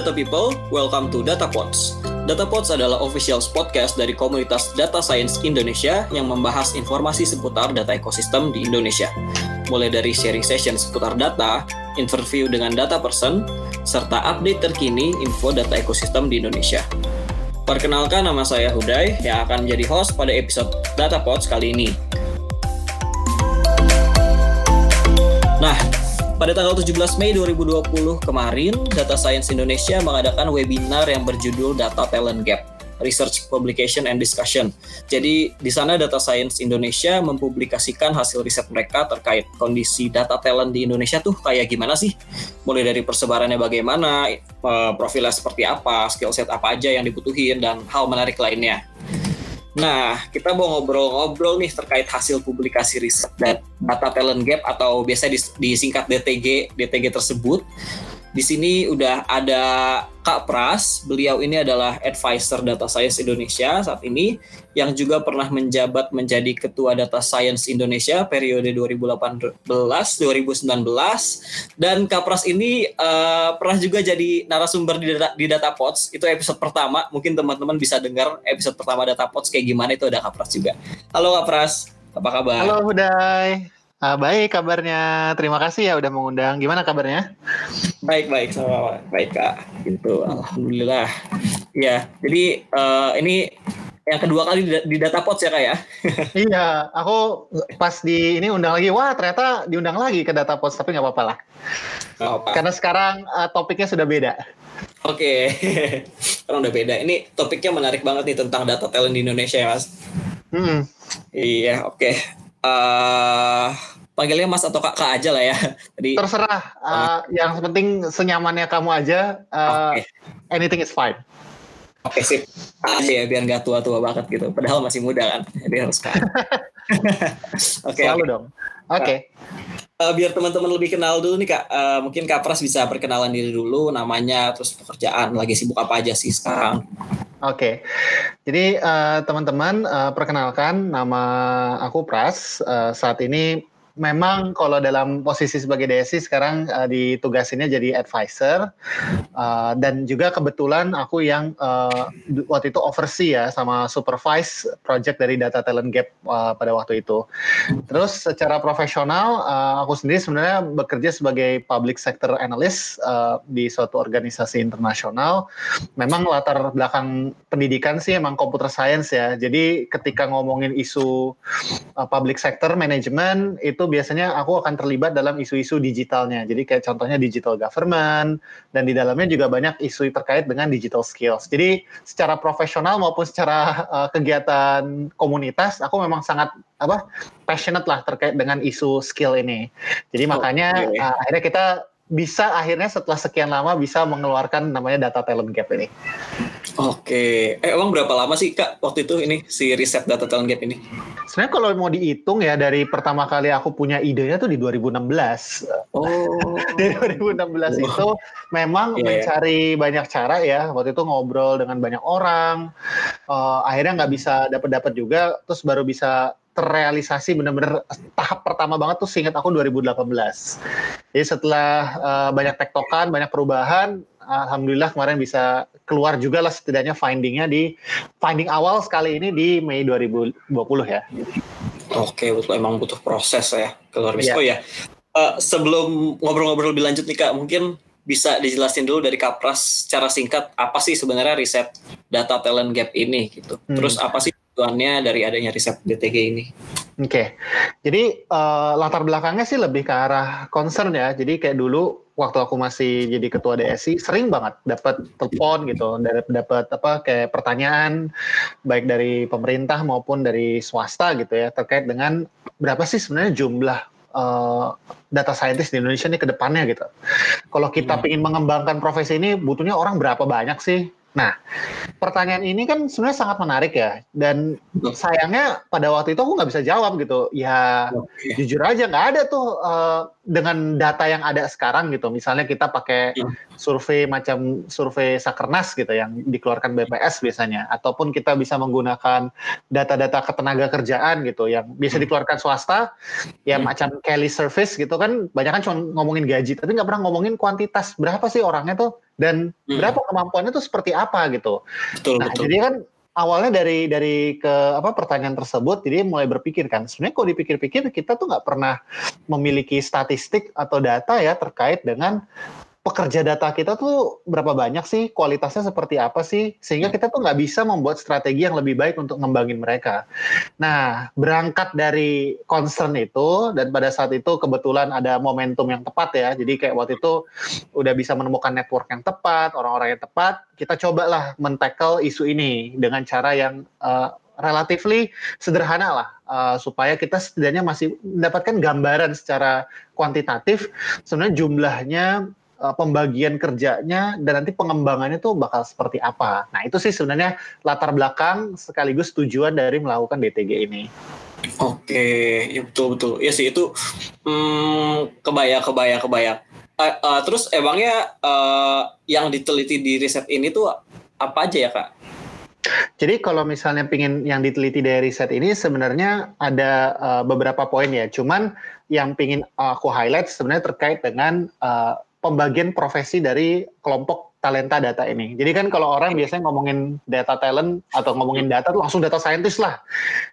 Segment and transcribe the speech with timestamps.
[0.00, 2.00] Data People, welcome to Data Pods.
[2.24, 7.92] Data Pods adalah official podcast dari komunitas Data Science Indonesia yang membahas informasi seputar data
[7.92, 9.12] ekosistem di Indonesia.
[9.68, 11.68] Mulai dari sharing session seputar data,
[12.00, 13.44] interview dengan data person,
[13.84, 16.80] serta update terkini info data ekosistem di Indonesia.
[17.68, 21.92] Perkenalkan nama saya Huday yang akan menjadi host pada episode Data Pods kali ini.
[25.60, 25.99] Nah,
[26.40, 32.48] pada tanggal 17 Mei 2020 kemarin, Data Science Indonesia mengadakan webinar yang berjudul Data Talent
[32.48, 32.64] Gap,
[32.96, 34.72] Research Publication and Discussion.
[35.04, 40.88] Jadi di sana Data Science Indonesia mempublikasikan hasil riset mereka terkait kondisi data talent di
[40.88, 42.16] Indonesia tuh kayak gimana sih?
[42.64, 47.84] Mulai dari persebarannya bagaimana, eh, profilnya seperti apa, skill set apa aja yang dibutuhin, dan
[47.92, 48.88] hal menarik lainnya.
[49.70, 55.30] Nah, kita mau ngobrol-ngobrol nih terkait hasil publikasi riset dan data talent gap atau biasa
[55.62, 57.62] disingkat DTG DTG tersebut.
[58.30, 59.62] Di sini udah ada
[60.22, 64.38] Kak Pras, beliau ini adalah advisor Data Science Indonesia saat ini
[64.70, 69.66] yang juga pernah menjabat menjadi Ketua Data Science Indonesia periode 2018-2019
[71.74, 76.22] dan Kak Pras ini uh, pernah juga jadi narasumber di data, di data Pods itu
[76.22, 80.38] episode pertama mungkin teman-teman bisa dengar episode pertama Data Pods kayak gimana itu ada Kak
[80.38, 80.78] Pras juga.
[81.10, 82.62] Halo Kak Pras, apa kabar?
[82.62, 83.79] Halo Hudai.
[84.00, 85.36] Uh, baik kabarnya.
[85.36, 86.56] Terima kasih ya udah mengundang.
[86.56, 87.36] Gimana kabarnya?
[88.00, 89.60] Baik baik sama baik kak.
[89.84, 90.24] Gitu.
[90.24, 91.04] Alhamdulillah.
[91.76, 92.08] Ya.
[92.24, 93.52] Jadi uh, ini
[94.08, 95.74] yang kedua kali di, di data pots ya kak ya?
[96.48, 96.88] iya.
[96.96, 97.44] Aku
[97.76, 98.88] pas di ini undang lagi.
[98.88, 101.36] Wah ternyata diundang lagi ke data pots tapi nggak apa-apa lah.
[102.24, 102.56] apa.
[102.56, 104.32] Karena sekarang uh, topiknya sudah beda.
[105.04, 105.52] Oke.
[105.52, 106.08] Okay.
[106.40, 106.94] Sekarang udah beda.
[107.04, 109.92] Ini topiknya menarik banget nih tentang data talent di Indonesia ya mas.
[110.48, 110.88] Hmm.
[111.36, 112.00] Iya oke.
[112.00, 113.68] Okay uh,
[114.16, 115.56] panggilnya Mas atau Kak, aja lah ya.
[115.96, 116.60] Jadi terserah.
[116.80, 119.44] Uh, yang penting senyamannya kamu aja.
[119.48, 120.04] Uh, okay.
[120.52, 121.16] Anything is fine.
[122.00, 122.42] Oke okay, sip.
[122.80, 124.48] Aja ya biar nggak tua-tua banget gitu.
[124.56, 125.42] Padahal masih muda kan.
[125.52, 126.16] Jadi harus kan.
[126.90, 127.92] Oke.
[127.92, 128.30] okay, Selalu okay.
[128.32, 128.44] dong.
[128.90, 129.04] Oke.
[129.06, 129.18] Okay.
[130.00, 133.52] Uh, biar teman-teman lebih kenal dulu nih kak, uh, mungkin kak Pras bisa perkenalan diri
[133.52, 136.88] dulu, namanya, terus pekerjaan, lagi sibuk apa aja sih sekarang?
[137.40, 137.74] Oke, okay.
[138.48, 141.22] jadi uh, teman-teman uh, perkenalkan nama
[141.84, 142.64] aku Pras.
[142.64, 143.60] Uh, saat ini
[143.96, 148.70] memang kalau dalam posisi sebagai DSI sekarang uh, ditugasinnya jadi advisor
[149.34, 152.10] uh, dan juga kebetulan aku yang uh,
[152.50, 157.24] waktu itu oversee ya sama supervise project dari Data Talent Gap uh, pada waktu itu.
[157.86, 164.00] Terus secara profesional uh, aku sendiri sebenarnya bekerja sebagai public sector analyst uh, di suatu
[164.00, 165.46] organisasi internasional.
[165.94, 169.38] Memang latar belakang pendidikan sih emang computer science ya.
[169.38, 171.32] Jadi ketika ngomongin isu
[171.96, 176.44] uh, public sector management itu itu biasanya aku akan terlibat dalam isu-isu digitalnya.
[176.44, 178.36] Jadi kayak contohnya digital government
[178.76, 181.48] dan di dalamnya juga banyak isu terkait dengan digital skills.
[181.48, 187.08] Jadi secara profesional maupun secara uh, kegiatan komunitas aku memang sangat apa
[187.48, 189.72] passionate lah terkait dengan isu skill ini.
[190.12, 191.00] Jadi makanya okay.
[191.00, 191.64] uh, akhirnya kita
[192.10, 195.86] bisa akhirnya setelah sekian lama bisa mengeluarkan namanya data talent gap ini.
[196.74, 200.58] Oke, eh emang berapa lama sih kak waktu itu ini si riset data talent gap
[200.66, 200.82] ini?
[201.30, 205.06] Sebenarnya kalau mau dihitung ya dari pertama kali aku punya idenya tuh di 2016.
[205.94, 206.58] Oh.
[206.78, 207.70] di 2016 oh.
[207.78, 208.08] itu
[208.50, 209.06] memang yeah.
[209.06, 210.74] mencari banyak cara ya.
[210.74, 212.74] Waktu itu ngobrol dengan banyak orang,
[213.30, 217.86] uh, akhirnya nggak bisa dapat-dapat juga, terus baru bisa terrealisasi benar-benar
[218.18, 219.94] tahap pertama banget tuh seingat aku 2018.
[221.14, 227.46] Jadi setelah uh, banyak tektokan, banyak perubahan, alhamdulillah kemarin bisa keluar juga lah setidaknya findingnya
[227.50, 227.74] di
[228.22, 230.34] finding awal sekali ini di Mei 2020
[230.86, 231.02] ya.
[231.98, 234.34] Oke, betul emang butuh proses ya keluar bisa.
[234.34, 234.38] Yeah.
[234.38, 234.56] Oh ya,
[235.18, 237.78] uh, sebelum ngobrol-ngobrol lebih lanjut nih kak, mungkin
[238.10, 241.70] bisa dijelasin dulu dari Kapras secara singkat apa sih sebenarnya riset
[242.10, 243.54] data talent gap ini gitu.
[243.70, 243.78] Hmm.
[243.78, 246.44] Terus apa sih tujuannya dari adanya riset DTG ini?
[247.00, 247.26] Oke, okay.
[247.80, 251.14] jadi uh, latar belakangnya sih lebih ke arah concern ya.
[251.14, 255.96] Jadi kayak dulu waktu aku masih jadi ketua DSI sering banget dapat telepon gitu,
[256.28, 258.12] dapat apa kayak pertanyaan
[258.68, 262.28] baik dari pemerintah maupun dari swasta gitu ya terkait dengan
[262.60, 263.80] berapa sih sebenarnya jumlah
[264.14, 264.74] uh,
[265.10, 266.86] data scientist di Indonesia ini ke depannya gitu.
[267.50, 268.06] Kalau kita hmm.
[268.06, 270.90] ingin mengembangkan profesi ini butuhnya orang berapa banyak sih?
[271.10, 271.34] Nah,
[271.98, 274.06] pertanyaan ini kan sebenarnya sangat menarik ya.
[274.14, 274.62] Dan
[274.94, 277.26] sayangnya pada waktu itu aku nggak bisa jawab gitu.
[277.34, 278.38] Ya okay.
[278.38, 282.14] jujur aja nggak ada tuh uh, dengan data yang ada sekarang gitu.
[282.14, 283.58] Misalnya kita pakai hmm.
[283.58, 287.66] survei macam survei Sakernas gitu yang dikeluarkan BPS biasanya.
[287.74, 289.34] Ataupun kita bisa menggunakan
[289.66, 292.06] data-data ketenaga kerjaan gitu yang bisa hmm.
[292.06, 292.94] dikeluarkan swasta.
[293.42, 293.66] Ya hmm.
[293.66, 295.26] macam Kelly Service gitu kan.
[295.34, 296.54] Banyak kan cuma ngomongin gaji.
[296.54, 297.98] Tapi nggak pernah ngomongin kuantitas.
[297.98, 299.76] Berapa sih orangnya tuh dan hmm.
[299.76, 301.60] berapa kemampuannya itu seperti apa gitu.
[302.00, 302.48] Betul, nah, betul.
[302.48, 302.74] jadi kan
[303.20, 308.16] awalnya dari dari ke apa pertanyaan tersebut jadi mulai berpikir kan sebenarnya kalau dipikir-pikir kita
[308.16, 308.80] tuh nggak pernah
[309.28, 312.24] memiliki statistik atau data ya terkait dengan
[312.80, 317.36] pekerja data kita tuh berapa banyak sih, kualitasnya seperti apa sih, sehingga kita tuh nggak
[317.36, 320.08] bisa membuat strategi yang lebih baik untuk ngembangin mereka.
[320.56, 326.32] Nah, berangkat dari concern itu, dan pada saat itu kebetulan ada momentum yang tepat ya,
[326.32, 327.28] jadi kayak waktu itu
[327.76, 333.04] udah bisa menemukan network yang tepat, orang-orang yang tepat, kita cobalah men-tackle isu ini dengan
[333.04, 336.08] cara yang uh, relatively sederhana lah.
[336.30, 339.66] Uh, supaya kita setidaknya masih mendapatkan gambaran secara
[339.98, 340.70] kuantitatif
[341.02, 342.06] sebenarnya jumlahnya
[342.60, 346.46] uh, pembagian kerjanya dan nanti pengembangannya tuh bakal seperti apa.
[346.52, 350.84] Nah itu sih sebenarnya latar belakang sekaligus tujuan dari melakukan DTG ini.
[351.56, 353.12] Oke, ya betul betul.
[353.24, 353.72] Ya sih itu
[354.28, 356.32] hmm, kebaya kebaya kebaya.
[356.76, 360.68] Uh, uh, terus emangnya uh, yang diteliti di riset ini tuh
[361.20, 361.88] apa aja ya kak?
[363.00, 368.04] Jadi kalau misalnya pingin yang diteliti dari riset ini sebenarnya ada uh, beberapa poin ya.
[368.12, 368.52] Cuman
[368.92, 375.36] yang pingin aku highlight sebenarnya terkait dengan uh, pembagian profesi dari kelompok talenta data ini.
[375.36, 379.60] Jadi kan kalau orang biasanya ngomongin data talent atau ngomongin data tuh langsung data scientist
[379.60, 379.76] lah.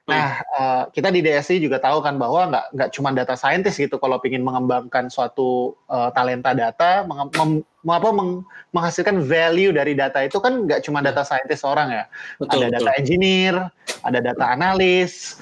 [0.07, 4.00] Nah, uh, kita di DSI juga tahu kan bahwa nggak nggak cuma data scientist gitu
[4.00, 10.39] kalau ingin mengembangkan suatu uh, talenta data, mem, apa, meng, menghasilkan value dari data itu
[10.39, 12.04] kan nggak cuma data scientist orang ya.
[12.39, 12.75] Betul, ada betul.
[12.80, 13.56] data engineer,
[14.07, 15.36] ada data analis,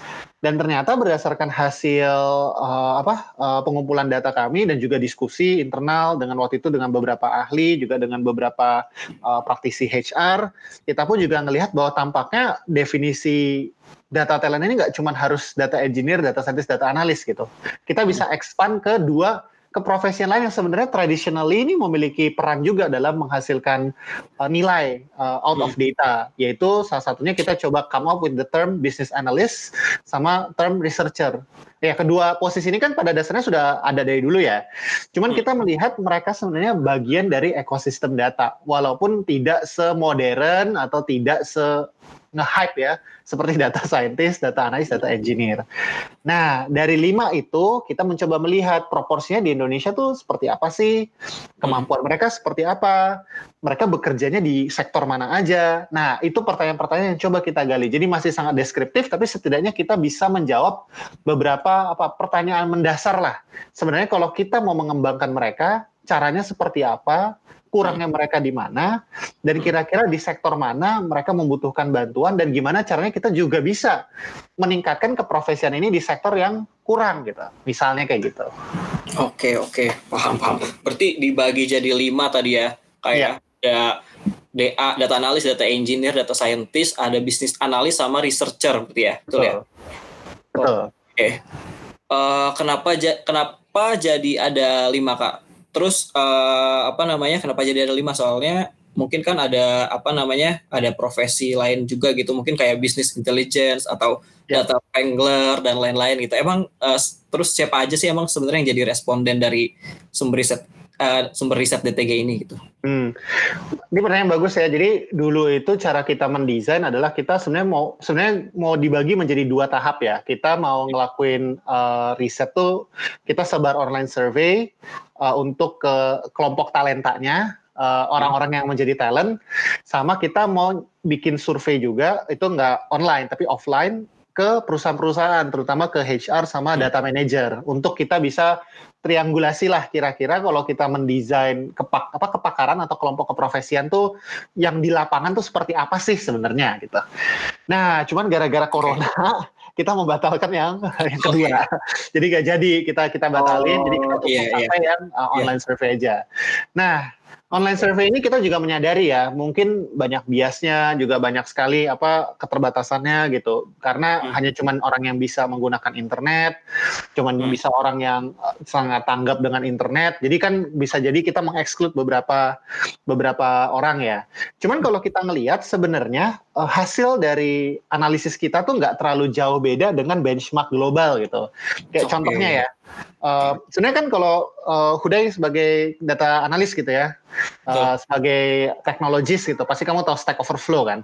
[0.46, 2.06] dan ternyata berdasarkan hasil
[2.54, 7.26] uh, apa uh, pengumpulan data kami dan juga diskusi internal dengan waktu itu dengan beberapa
[7.26, 8.86] ahli juga dengan beberapa
[9.26, 10.54] uh, praktisi HR
[10.86, 13.74] kita pun juga melihat bahwa tampaknya definisi
[14.14, 17.50] data talent ini nggak cuma harus data engineer, data scientist, data analis gitu.
[17.90, 19.42] Kita bisa expand ke dua
[19.76, 23.92] keprofesian lain yang sebenarnya traditionally ini memiliki peran juga dalam menghasilkan
[24.40, 25.92] uh, nilai uh, out of hmm.
[25.92, 29.76] data yaitu salah satunya kita coba come up with the term business analyst
[30.08, 31.44] sama term researcher
[31.84, 34.64] ya kedua posisi ini kan pada dasarnya sudah ada dari dulu ya
[35.12, 35.38] cuman hmm.
[35.44, 41.84] kita melihat mereka sebenarnya bagian dari ekosistem data walaupun tidak semodern atau tidak se
[42.36, 42.94] nge-hype ya,
[43.24, 45.64] seperti data scientist, data analis, data engineer.
[46.28, 51.08] Nah, dari lima itu kita mencoba melihat proporsinya di Indonesia tuh seperti apa sih,
[51.64, 53.24] kemampuan mereka seperti apa,
[53.64, 55.88] mereka bekerjanya di sektor mana aja.
[55.90, 57.88] Nah, itu pertanyaan-pertanyaan yang coba kita gali.
[57.90, 60.86] Jadi masih sangat deskriptif, tapi setidaknya kita bisa menjawab
[61.24, 63.42] beberapa apa pertanyaan mendasar lah.
[63.74, 67.42] Sebenarnya kalau kita mau mengembangkan mereka, caranya seperti apa,
[67.76, 69.04] kurangnya mereka di mana,
[69.44, 74.08] dan kira-kira di sektor mana mereka membutuhkan bantuan, dan gimana caranya kita juga bisa
[74.56, 77.44] meningkatkan keprofesian ini di sektor yang kurang gitu.
[77.68, 78.48] Misalnya kayak gitu.
[79.20, 79.92] Oke, oke.
[80.08, 80.64] Paham, paham.
[80.88, 82.80] Berarti dibagi jadi lima tadi ya.
[83.04, 83.30] Kayak ya.
[83.60, 83.78] ada
[84.56, 89.16] DA, data analis, data engineer, data scientist, ada bisnis analis sama researcher berarti ya.
[89.28, 89.44] Betul, Betul.
[89.44, 89.54] ya?
[90.56, 90.76] Betul.
[90.80, 90.88] Oke.
[91.12, 91.32] Okay.
[92.06, 92.90] Uh, eh, kenapa
[93.28, 95.45] kenapa jadi ada lima kak?
[95.76, 97.44] Terus uh, apa namanya?
[97.44, 98.16] Kenapa jadi ada lima?
[98.16, 100.64] Soalnya mungkin kan ada apa namanya?
[100.72, 102.32] Ada profesi lain juga gitu.
[102.32, 104.64] Mungkin kayak business intelligence atau yeah.
[104.64, 106.40] data wrangler dan lain-lain gitu.
[106.40, 109.76] Emang uh, terus siapa aja sih emang sebenarnya yang jadi responden dari
[110.16, 110.64] sumber riset
[111.00, 112.56] uh, sumber riset DTG ini gitu.
[112.86, 113.12] Hmm.
[113.90, 114.70] Ini pertanyaan bagus ya.
[114.70, 119.66] Jadi dulu itu cara kita mendesain adalah kita sebenarnya mau sebenarnya mau dibagi menjadi dua
[119.72, 120.22] tahap ya.
[120.22, 122.88] Kita mau ngelakuin uh, riset tuh
[123.26, 124.70] kita sebar online survey
[125.20, 129.40] uh, untuk ke kelompok talentanya uh, orang-orang yang menjadi talent
[129.84, 136.04] sama kita mau bikin survei juga itu nggak online tapi offline ke perusahaan-perusahaan terutama ke
[136.04, 138.60] HR sama data manager untuk kita bisa
[139.06, 144.18] triangulasi lah kira-kira kalau kita mendesain kepak apa kepakaran atau kelompok keprofesian tuh
[144.58, 146.98] yang di lapangan tuh seperti apa sih sebenarnya gitu.
[147.70, 149.06] Nah, cuman gara-gara corona
[149.78, 150.82] kita membatalkan yang
[151.14, 151.38] yang kedua.
[151.38, 151.62] Oh, iya.
[152.18, 153.78] jadi gak jadi kita kita batalin.
[153.78, 154.88] Oh, jadi kita tuh iya, sampai iya.
[154.90, 155.66] yang uh, online iya.
[155.70, 156.16] survey aja.
[156.74, 157.14] Nah,
[157.54, 163.30] online survey ini kita juga menyadari ya, mungkin banyak biasnya, juga banyak sekali apa keterbatasannya
[163.38, 163.70] gitu.
[163.78, 164.32] Karena hmm.
[164.34, 166.62] hanya cuman orang yang bisa menggunakan internet,
[167.14, 167.52] cuman hmm.
[167.54, 170.18] bisa orang yang uh, sangat tanggap dengan internet.
[170.26, 172.58] Jadi kan bisa jadi kita mengeksklud beberapa
[173.06, 174.20] beberapa orang ya.
[174.58, 179.92] Cuman kalau kita ngelihat sebenarnya uh, hasil dari analisis kita tuh nggak terlalu jauh beda
[179.92, 181.52] dengan benchmark global gitu.
[181.92, 182.12] Kayak okay.
[182.12, 182.68] contohnya ya,
[183.24, 184.36] uh, sebenarnya kan kalau
[184.66, 187.18] uh, Hudai sebagai data analis gitu ya,
[187.66, 191.00] uh, sebagai teknologis gitu, pasti kamu tahu Stack Overflow kan.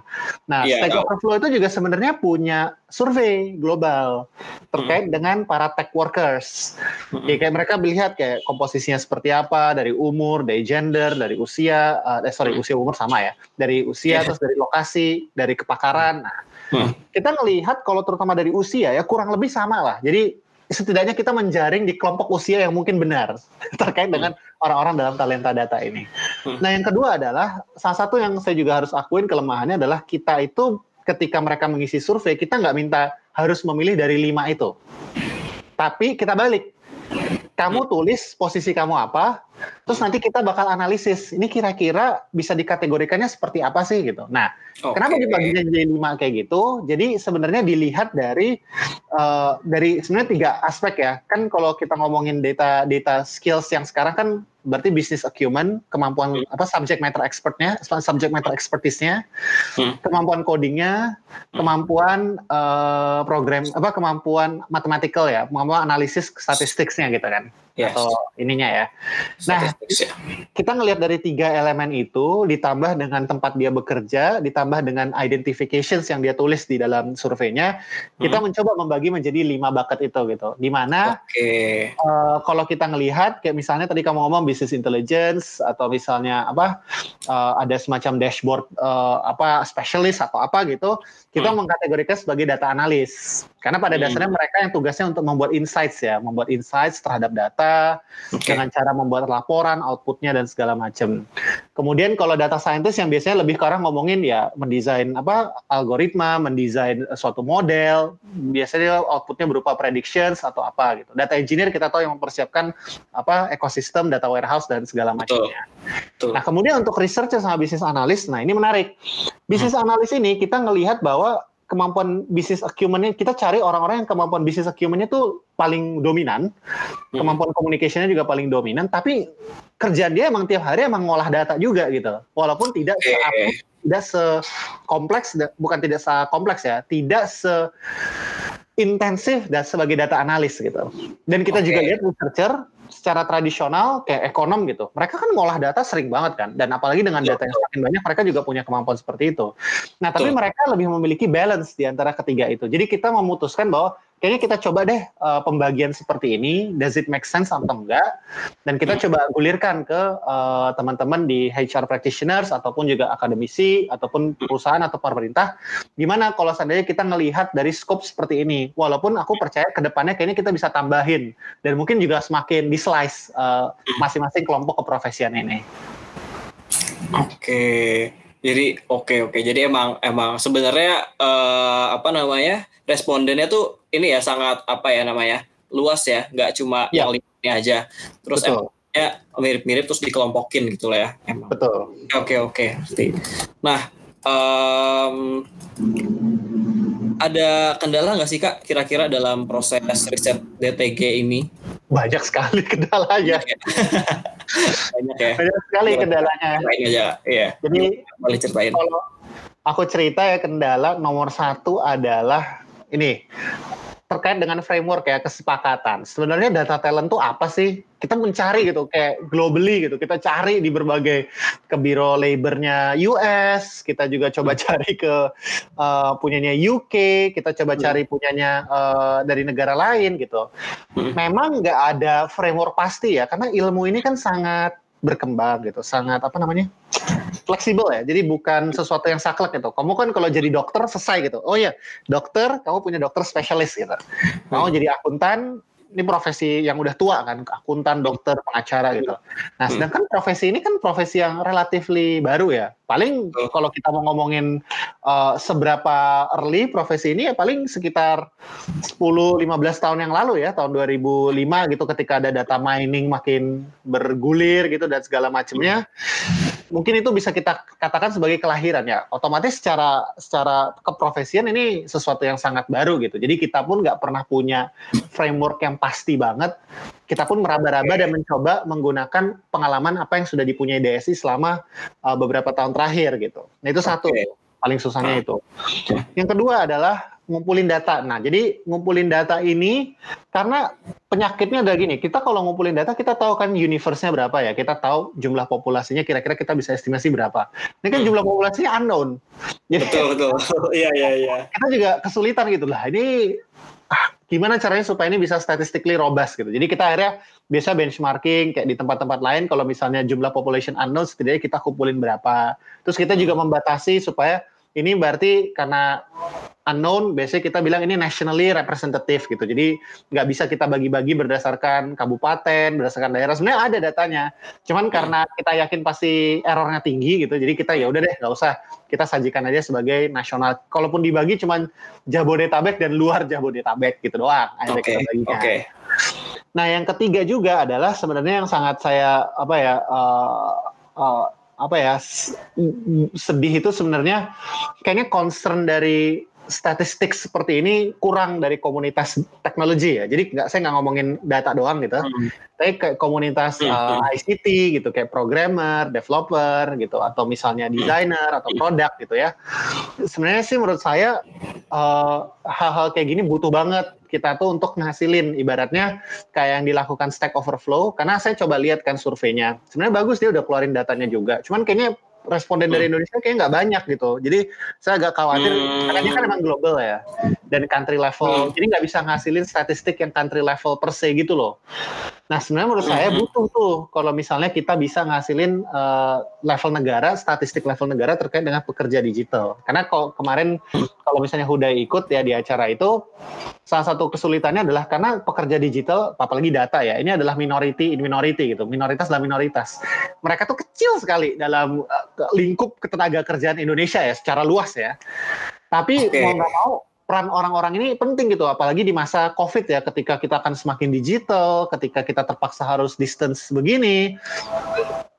[0.46, 4.28] Nah, yeah, Stack Overflow itu juga sebenarnya punya survei global
[4.70, 5.12] terkait hmm.
[5.12, 6.78] dengan para tech workers.
[7.10, 7.26] Hmm.
[7.26, 12.22] Ya, kayak mereka melihat kayak komposisinya seperti apa dari umur, dari gender, dari usia, uh,
[12.22, 12.62] eh sorry hmm.
[12.62, 14.22] usia umur sama ya, dari usia yeah.
[14.22, 16.22] terus dari lokasi, dari kepakaran.
[16.22, 16.38] Nah,
[16.70, 16.92] hmm.
[17.10, 19.96] kita ngelihat kalau terutama dari usia ya kurang lebih sama lah.
[20.00, 20.38] Jadi
[20.72, 23.36] setidaknya kita menjaring di kelompok usia yang mungkin benar
[23.80, 24.32] terkait dengan
[24.64, 26.08] orang-orang dalam talenta data ini.
[26.46, 26.58] Hmm.
[26.62, 30.80] Nah, yang kedua adalah salah satu yang saya juga harus akuin kelemahannya adalah kita itu
[31.02, 34.76] ketika mereka mengisi survei kita nggak minta harus memilih dari lima itu,
[35.74, 36.70] tapi kita balik.
[37.52, 39.44] Kamu tulis posisi kamu apa,
[39.82, 44.30] Terus nanti kita bakal analisis ini kira-kira bisa dikategorikannya seperti apa sih gitu.
[44.30, 44.94] Nah, okay.
[44.94, 46.86] kenapa dibaginya jadi lima kayak gitu?
[46.86, 48.62] Jadi sebenarnya dilihat dari
[49.10, 51.12] uh, dari sebenarnya tiga aspek ya.
[51.26, 54.28] Kan kalau kita ngomongin data data skills yang sekarang kan
[54.62, 56.54] berarti business acumen, kemampuan hmm.
[56.54, 59.26] apa subject matter expertnya, subject matter expertise-nya,
[59.74, 59.98] hmm.
[60.06, 61.58] kemampuan codingnya, hmm.
[61.58, 67.92] kemampuan uh, program apa kemampuan mathematical ya, kemampuan analisis statistiknya gitu kan yes.
[67.92, 68.86] atau ininya ya.
[69.48, 70.08] Nah, ya.
[70.52, 76.20] kita ngelihat dari tiga elemen itu ditambah dengan tempat dia bekerja, ditambah dengan identifications yang
[76.20, 77.80] dia tulis di dalam surveinya,
[78.16, 78.22] hmm.
[78.22, 80.54] kita mencoba membagi menjadi lima bucket itu gitu.
[80.60, 81.96] Di mana okay.
[82.00, 86.80] uh, eh, kalau kita ngelihat kayak misalnya tadi kamu ngomong business intelligence atau misalnya apa
[87.28, 91.00] uh, ada semacam dashboard uh, apa specialist atau apa gitu,
[91.32, 91.64] kita hmm.
[91.64, 93.44] mengkategorikan sebagai data analis.
[93.64, 94.04] Karena pada hmm.
[94.04, 98.52] dasarnya mereka yang tugasnya untuk membuat insights ya, membuat insights terhadap data okay.
[98.52, 101.24] dengan cara membuat laporan, outputnya dan segala macam.
[101.72, 107.08] Kemudian kalau data scientist yang biasanya lebih ke arah ngomongin ya mendesain apa algoritma, mendesain
[107.16, 108.20] suatu model,
[108.52, 111.16] biasanya outputnya berupa predictions atau apa gitu.
[111.16, 112.76] Data engineer kita tahu yang mempersiapkan
[113.16, 115.64] apa ekosistem data warehouse dan segala macamnya.
[116.28, 118.92] Nah kemudian untuk researcher sama bisnis analis, nah ini menarik.
[119.48, 119.84] Bisnis hmm.
[119.88, 125.08] analis ini kita ngelihat bahwa kemampuan bisnis acumennya kita cari orang-orang yang kemampuan bisnis acumennya
[125.08, 126.52] tuh paling dominan,
[127.12, 127.16] hmm.
[127.16, 129.30] kemampuan communicationnya juga paling dominan, tapi
[129.80, 133.12] kerjaan dia emang tiap hari emang ngolah data juga gitu, walaupun tidak se
[133.82, 137.70] tidak sekompleks, bukan tidak sekompleks ya, tidak se
[138.80, 140.88] intensif dan sebagai data analis gitu.
[141.28, 141.66] Dan kita okay.
[141.68, 142.52] juga lihat researcher
[143.02, 147.26] secara tradisional kayak ekonom gitu, mereka kan ngolah data sering banget kan, dan apalagi dengan
[147.26, 149.58] data yang semakin banyak, mereka juga punya kemampuan seperti itu.
[149.98, 152.70] Nah, tapi mereka lebih memiliki balance di antara ketiga itu.
[152.70, 157.26] Jadi kita memutuskan bahwa kayaknya kita coba deh uh, pembagian seperti ini, does it make
[157.26, 158.22] sense atau enggak?
[158.62, 164.78] Dan kita coba gulirkan ke uh, teman-teman di HR practitioners ataupun juga akademisi ataupun perusahaan
[164.78, 165.58] atau pemerintah,
[165.98, 170.38] gimana kalau seandainya kita ngelihat dari scope seperti ini, walaupun aku percaya ke depannya kayaknya
[170.38, 171.34] kita bisa tambahin
[171.66, 175.66] dan mungkin juga semakin di slice uh, masing-masing kelompok keprofesian ini.
[177.10, 178.21] Oke.
[178.42, 179.30] Jadi oke okay, oke.
[179.32, 179.42] Okay.
[179.46, 185.46] Jadi emang emang sebenarnya uh, apa namanya respondennya tuh ini ya sangat apa ya namanya
[185.72, 187.06] luas ya, nggak cuma ya.
[187.06, 187.86] yang ini aja.
[188.26, 188.68] Terus Betul.
[188.92, 191.10] ya mirip-mirip terus dikelompokin gitu lah ya.
[191.30, 191.48] Emang.
[191.48, 191.94] Betul.
[192.12, 192.66] Oke oke.
[192.92, 193.14] Okay.
[193.62, 193.88] Nah
[194.26, 195.46] um,
[197.28, 201.46] ada kendala nggak sih kak kira-kira dalam proses riset DTG ini?
[201.92, 203.38] Banyak sekali kendalanya.
[204.94, 205.32] Banyak ya.
[205.38, 206.50] Banyak sekali kendalanya.
[206.58, 207.46] Ceritain aja, iya.
[207.62, 207.82] Jadi
[208.18, 208.72] boleh ceritain.
[208.74, 209.00] Kalau
[209.62, 213.24] aku cerita ya kendala nomor satu adalah ini
[214.12, 216.04] terkait dengan framework ya kesepakatan.
[216.04, 217.80] Sebenarnya data talent tuh apa sih?
[217.96, 219.96] Kita mencari gitu kayak globally gitu.
[219.96, 221.32] Kita cari di berbagai
[221.64, 225.14] ke biro labornya US, kita juga coba cari ke
[225.80, 227.80] uh, punyanya UK, kita coba hmm.
[227.80, 230.52] cari punyanya uh, dari negara lain gitu.
[230.92, 231.16] Hmm.
[231.16, 236.36] Memang nggak ada framework pasti ya, karena ilmu ini kan sangat berkembang gitu, sangat apa
[236.36, 236.68] namanya
[237.44, 238.02] fleksibel ya.
[238.06, 239.70] Jadi bukan sesuatu yang saklek gitu.
[239.74, 241.38] Kamu kan kalau jadi dokter selesai gitu.
[241.42, 241.74] Oh ya,
[242.06, 243.94] dokter, kamu punya dokter spesialis gitu.
[244.50, 249.12] Mau jadi akuntan, ini profesi yang udah tua kan, akuntan, dokter, pengacara gitu.
[249.60, 249.72] Nah, hmm.
[249.76, 252.66] sedangkan profesi ini kan profesi yang relatifly baru ya.
[252.88, 254.64] Paling kalau kita mau ngomongin
[255.04, 258.28] uh, seberapa early profesi ini ya paling sekitar
[259.00, 259.44] 10-15
[259.84, 261.36] tahun yang lalu ya, tahun 2005
[261.76, 265.84] gitu ketika ada data mining makin bergulir gitu dan segala macamnya.
[266.72, 269.04] Mungkin itu bisa kita katakan sebagai kelahiran ya.
[269.12, 273.20] Otomatis secara secara keprofesian ini sesuatu yang sangat baru gitu.
[273.20, 274.72] Jadi kita pun nggak pernah punya
[275.12, 276.56] framework yang pasti banget,
[277.04, 281.60] kita pun meraba-raba dan mencoba menggunakan pengalaman apa yang sudah dipunyai DSI selama
[282.00, 283.44] uh, beberapa tahun terakhir gitu.
[283.60, 284.08] Nah itu satu.
[284.62, 285.42] paling susahnya itu.
[286.14, 288.04] Yang kedua adalah ngumpulin data.
[288.04, 289.96] Nah, jadi ngumpulin data ini
[290.28, 290.76] karena
[291.08, 295.16] penyakitnya ada gini, kita kalau ngumpulin data kita tahu kan universe-nya berapa ya, kita tahu
[295.16, 297.48] jumlah populasinya kira-kira kita bisa estimasi berapa.
[297.80, 299.16] Ini kan jumlah populasinya unknown.
[299.72, 300.30] Jadi, betul betul.
[300.78, 301.36] Iya iya iya.
[301.48, 302.84] Kita juga kesulitan gitu lah.
[302.92, 303.36] Ini
[303.88, 306.52] ah, gimana caranya supaya ini bisa statistically robust gitu.
[306.52, 311.40] Jadi kita akhirnya biasa benchmarking kayak di tempat-tempat lain kalau misalnya jumlah population unknown setidaknya
[311.40, 312.56] kita kumpulin berapa.
[312.84, 316.00] Terus kita juga membatasi supaya ini berarti karena
[316.62, 319.42] unknown biasanya kita bilang ini nationally representative gitu.
[319.42, 319.74] Jadi
[320.14, 323.34] nggak bisa kita bagi-bagi berdasarkan kabupaten berdasarkan daerah.
[323.34, 324.24] Sebenarnya ada datanya.
[324.62, 328.58] Cuman karena kita yakin pasti errornya tinggi gitu jadi kita ya udah deh nggak usah.
[328.86, 330.62] Kita sajikan aja sebagai nasional.
[330.70, 331.66] Kalaupun dibagi cuman
[332.06, 334.54] Jabodetabek dan luar Jabodetabek gitu doang.
[334.70, 335.38] Oke okay, oke.
[335.38, 335.58] Okay.
[336.52, 340.52] nah yang ketiga juga adalah sebenarnya yang sangat saya apa ya uh,
[340.96, 341.24] uh,
[341.62, 341.94] apa ya
[343.14, 344.34] sedih itu sebenarnya
[344.82, 350.10] kayaknya concern dari statistik seperti ini kurang dari komunitas teknologi ya.
[350.10, 352.28] Jadi nggak saya nggak ngomongin data doang gitu, hmm.
[352.58, 353.70] tapi kayak komunitas hmm.
[353.70, 354.46] uh, ICT
[354.80, 357.74] gitu, kayak programmer, developer gitu, atau misalnya hmm.
[357.78, 359.36] desainer atau produk gitu ya.
[360.02, 361.22] Sebenarnya sih menurut saya
[361.70, 366.04] uh, hal-hal kayak gini butuh banget kita tuh untuk ngasilin ibaratnya
[366.36, 370.44] kayak yang dilakukan Stack Overflow karena saya coba lihat kan surveinya sebenarnya bagus dia udah
[370.44, 371.96] keluarin datanya juga cuman kayaknya
[372.28, 372.90] responden dari hmm.
[372.94, 374.10] Indonesia kayaknya nggak banyak gitu.
[374.22, 374.38] Jadi
[374.78, 375.86] saya agak khawatir hmm.
[375.90, 376.98] karena dia kan memang global ya
[377.50, 378.30] dan country level.
[378.30, 378.52] Hmm.
[378.54, 381.58] Jadi nggak bisa ngasilin statistik yang country level per se gitu loh.
[382.30, 382.94] Nah sebenarnya menurut hmm.
[382.94, 388.46] saya butuh tuh kalau misalnya kita bisa ngasilin uh, level negara, statistik level negara terkait
[388.46, 389.58] dengan pekerja digital.
[389.66, 390.62] Karena kalau kemarin
[391.04, 393.02] kalau misalnya Huda ikut ya di acara itu
[393.62, 398.52] salah satu kesulitannya adalah karena pekerja digital apalagi data ya ini adalah minority in minority
[398.52, 399.80] gitu minoritas dan minoritas
[400.20, 402.04] mereka tuh kecil sekali dalam uh,
[402.36, 404.96] lingkup ketenaga kerjaan Indonesia ya secara luas ya.
[405.72, 406.22] Tapi okay.
[406.22, 406.72] mau nggak mau
[407.12, 411.68] peran orang-orang ini penting gitu, apalagi di masa COVID ya, ketika kita akan semakin digital,
[411.68, 414.16] ketika kita terpaksa harus distance begini,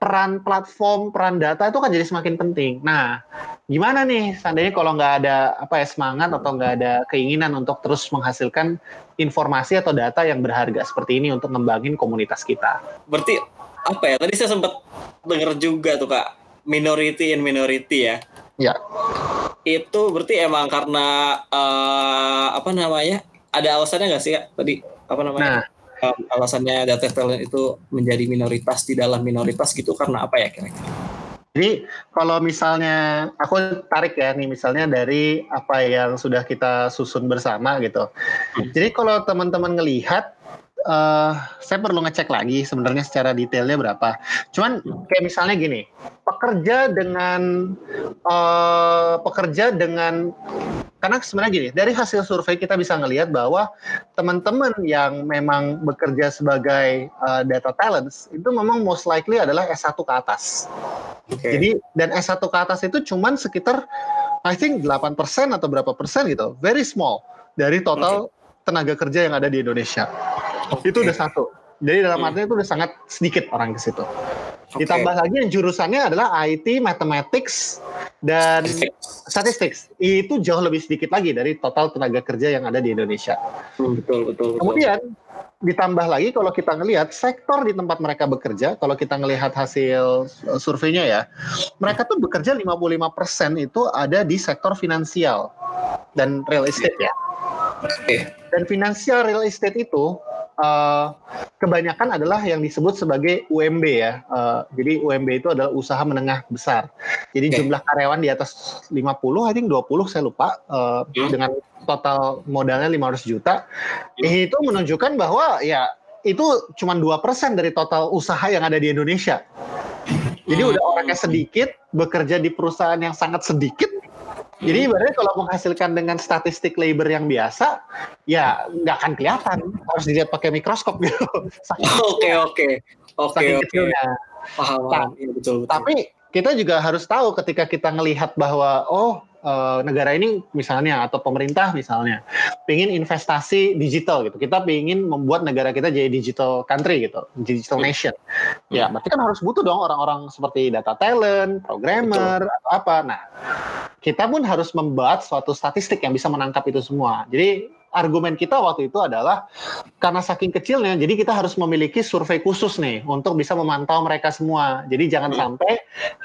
[0.01, 2.81] peran platform, peran data itu kan jadi semakin penting.
[2.81, 3.21] Nah,
[3.69, 8.09] gimana nih seandainya kalau nggak ada apa ya semangat atau nggak ada keinginan untuk terus
[8.09, 8.81] menghasilkan
[9.21, 12.81] informasi atau data yang berharga seperti ini untuk ngembangin komunitas kita?
[13.05, 13.37] Berarti
[13.85, 14.15] apa ya?
[14.17, 14.81] Tadi saya sempat
[15.29, 18.17] dengar juga tuh kak minority in minority ya.
[18.59, 18.73] Ya.
[19.63, 23.23] Itu berarti emang karena uh, apa namanya?
[23.53, 25.51] Ada alasannya nggak sih kak tadi apa namanya?
[25.61, 25.65] Nah.
[26.03, 30.91] Um, alasannya data talent itu menjadi minoritas di dalam minoritas gitu karena apa ya kira-kira?
[31.53, 37.77] Jadi kalau misalnya aku tarik ya nih misalnya dari apa yang sudah kita susun bersama
[37.79, 38.09] gitu.
[38.57, 38.73] Hmm.
[38.73, 40.33] Jadi kalau teman-teman ngelihat
[40.85, 44.19] uh, saya perlu ngecek lagi sebenarnya secara detailnya berapa.
[44.55, 45.81] Cuman kayak misalnya gini,
[46.23, 47.73] pekerja dengan
[48.27, 50.31] uh, pekerja dengan
[51.03, 53.67] karena sebenarnya gini, dari hasil survei kita bisa ngelihat bahwa
[54.15, 60.13] teman-teman yang memang bekerja sebagai uh, data talents itu memang most likely adalah S1 ke
[60.15, 60.71] atas.
[61.27, 61.59] Okay.
[61.59, 61.69] Jadi
[61.99, 63.83] dan S1 ke atas itu cuman sekitar
[64.47, 65.19] I think 8%
[65.51, 66.55] atau berapa persen gitu.
[66.63, 67.27] Very small
[67.59, 68.63] dari total okay.
[68.63, 70.07] tenaga kerja yang ada di Indonesia.
[70.71, 70.93] Okay.
[70.93, 71.51] Itu udah satu.
[71.83, 72.27] Jadi dalam hmm.
[72.31, 74.03] artinya itu udah sangat sedikit orang ke situ.
[74.73, 74.87] Okay.
[74.87, 77.83] Ditambah lagi yang jurusannya adalah IT, Mathematics,
[78.23, 78.65] dan
[79.27, 79.91] Statistics.
[79.99, 83.35] Itu jauh lebih sedikit lagi dari total tenaga kerja yang ada di Indonesia.
[83.77, 84.61] Hmm, betul, betul, betul.
[84.63, 84.99] Kemudian
[85.63, 90.27] ditambah lagi kalau kita ngelihat sektor di tempat mereka bekerja, kalau kita ngelihat hasil
[90.59, 91.21] surveinya ya,
[91.77, 95.51] mereka tuh bekerja 55% itu ada di sektor finansial
[96.17, 97.13] dan real estate ya.
[97.83, 98.31] Okay.
[98.51, 100.19] Dan finansial real estate itu
[100.59, 101.15] uh,
[101.57, 104.21] kebanyakan adalah yang disebut sebagai UMB ya.
[104.27, 106.91] Uh, jadi UMB itu adalah usaha menengah besar.
[107.31, 107.57] Jadi okay.
[107.61, 108.99] jumlah karyawan di atas 50,
[109.49, 111.29] I think 20 saya lupa uh, hmm.
[111.31, 111.49] dengan
[111.85, 113.65] total modalnya 500 juta.
[114.19, 114.45] Hmm.
[114.49, 115.87] Itu menunjukkan bahwa ya
[116.23, 116.43] itu
[116.79, 119.43] cuma dua persen dari total usaha yang ada di Indonesia.
[120.43, 120.71] Jadi hmm.
[120.75, 123.87] udah orangnya sedikit, bekerja di perusahaan yang sangat sedikit,
[124.63, 124.87] jadi hmm.
[124.89, 127.83] ibaratnya kalau menghasilkan dengan statistik labor yang biasa,
[128.25, 129.57] ya nggak akan kelihatan.
[129.91, 131.27] Harus dilihat pakai mikroskop gitu.
[132.13, 132.67] Oke oke
[133.19, 133.81] oke oke.
[134.59, 135.09] Paham, paham.
[135.15, 135.69] Ya, betul, betul.
[135.71, 135.93] Tapi
[136.33, 141.75] kita juga harus tahu ketika kita melihat bahwa oh uh, negara ini misalnya atau pemerintah
[141.75, 142.23] misalnya
[142.65, 144.39] ingin investasi digital gitu.
[144.39, 147.85] Kita ingin membuat negara kita jadi digital country gitu, digital iya.
[147.85, 148.15] nation.
[148.71, 152.57] Ya, berarti kan harus butuh dong orang-orang seperti data talent, programmer Betul.
[152.57, 152.95] atau apa.
[153.05, 153.21] Nah,
[153.99, 157.27] kita pun harus membuat suatu statistik yang bisa menangkap itu semua.
[157.29, 159.45] Jadi argumen kita waktu itu adalah
[160.01, 164.83] karena saking kecilnya, jadi kita harus memiliki survei khusus nih untuk bisa memantau mereka semua.
[164.89, 165.39] Jadi jangan hmm.
[165.39, 165.73] sampai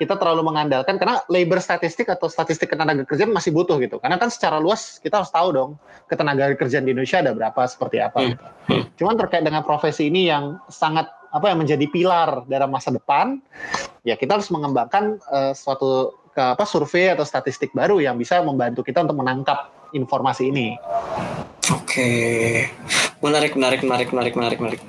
[0.01, 4.01] kita terlalu mengandalkan karena labor statistik atau statistik ketenaga kerjaan masih butuh gitu.
[4.01, 5.71] Karena kan secara luas kita harus tahu dong
[6.09, 8.19] ketenaga kerjaan di Indonesia ada berapa seperti apa.
[8.19, 8.35] Hmm.
[8.73, 8.83] Hmm.
[8.97, 13.37] Cuman terkait dengan profesi ini yang sangat apa yang menjadi pilar dalam masa depan,
[14.01, 18.81] ya kita harus mengembangkan uh, suatu ke apa survei atau statistik baru yang bisa membantu
[18.81, 20.79] kita untuk menangkap informasi ini.
[21.69, 22.09] Oke,
[23.21, 24.81] menarik, menarik, menarik, menarik, menarik, menarik.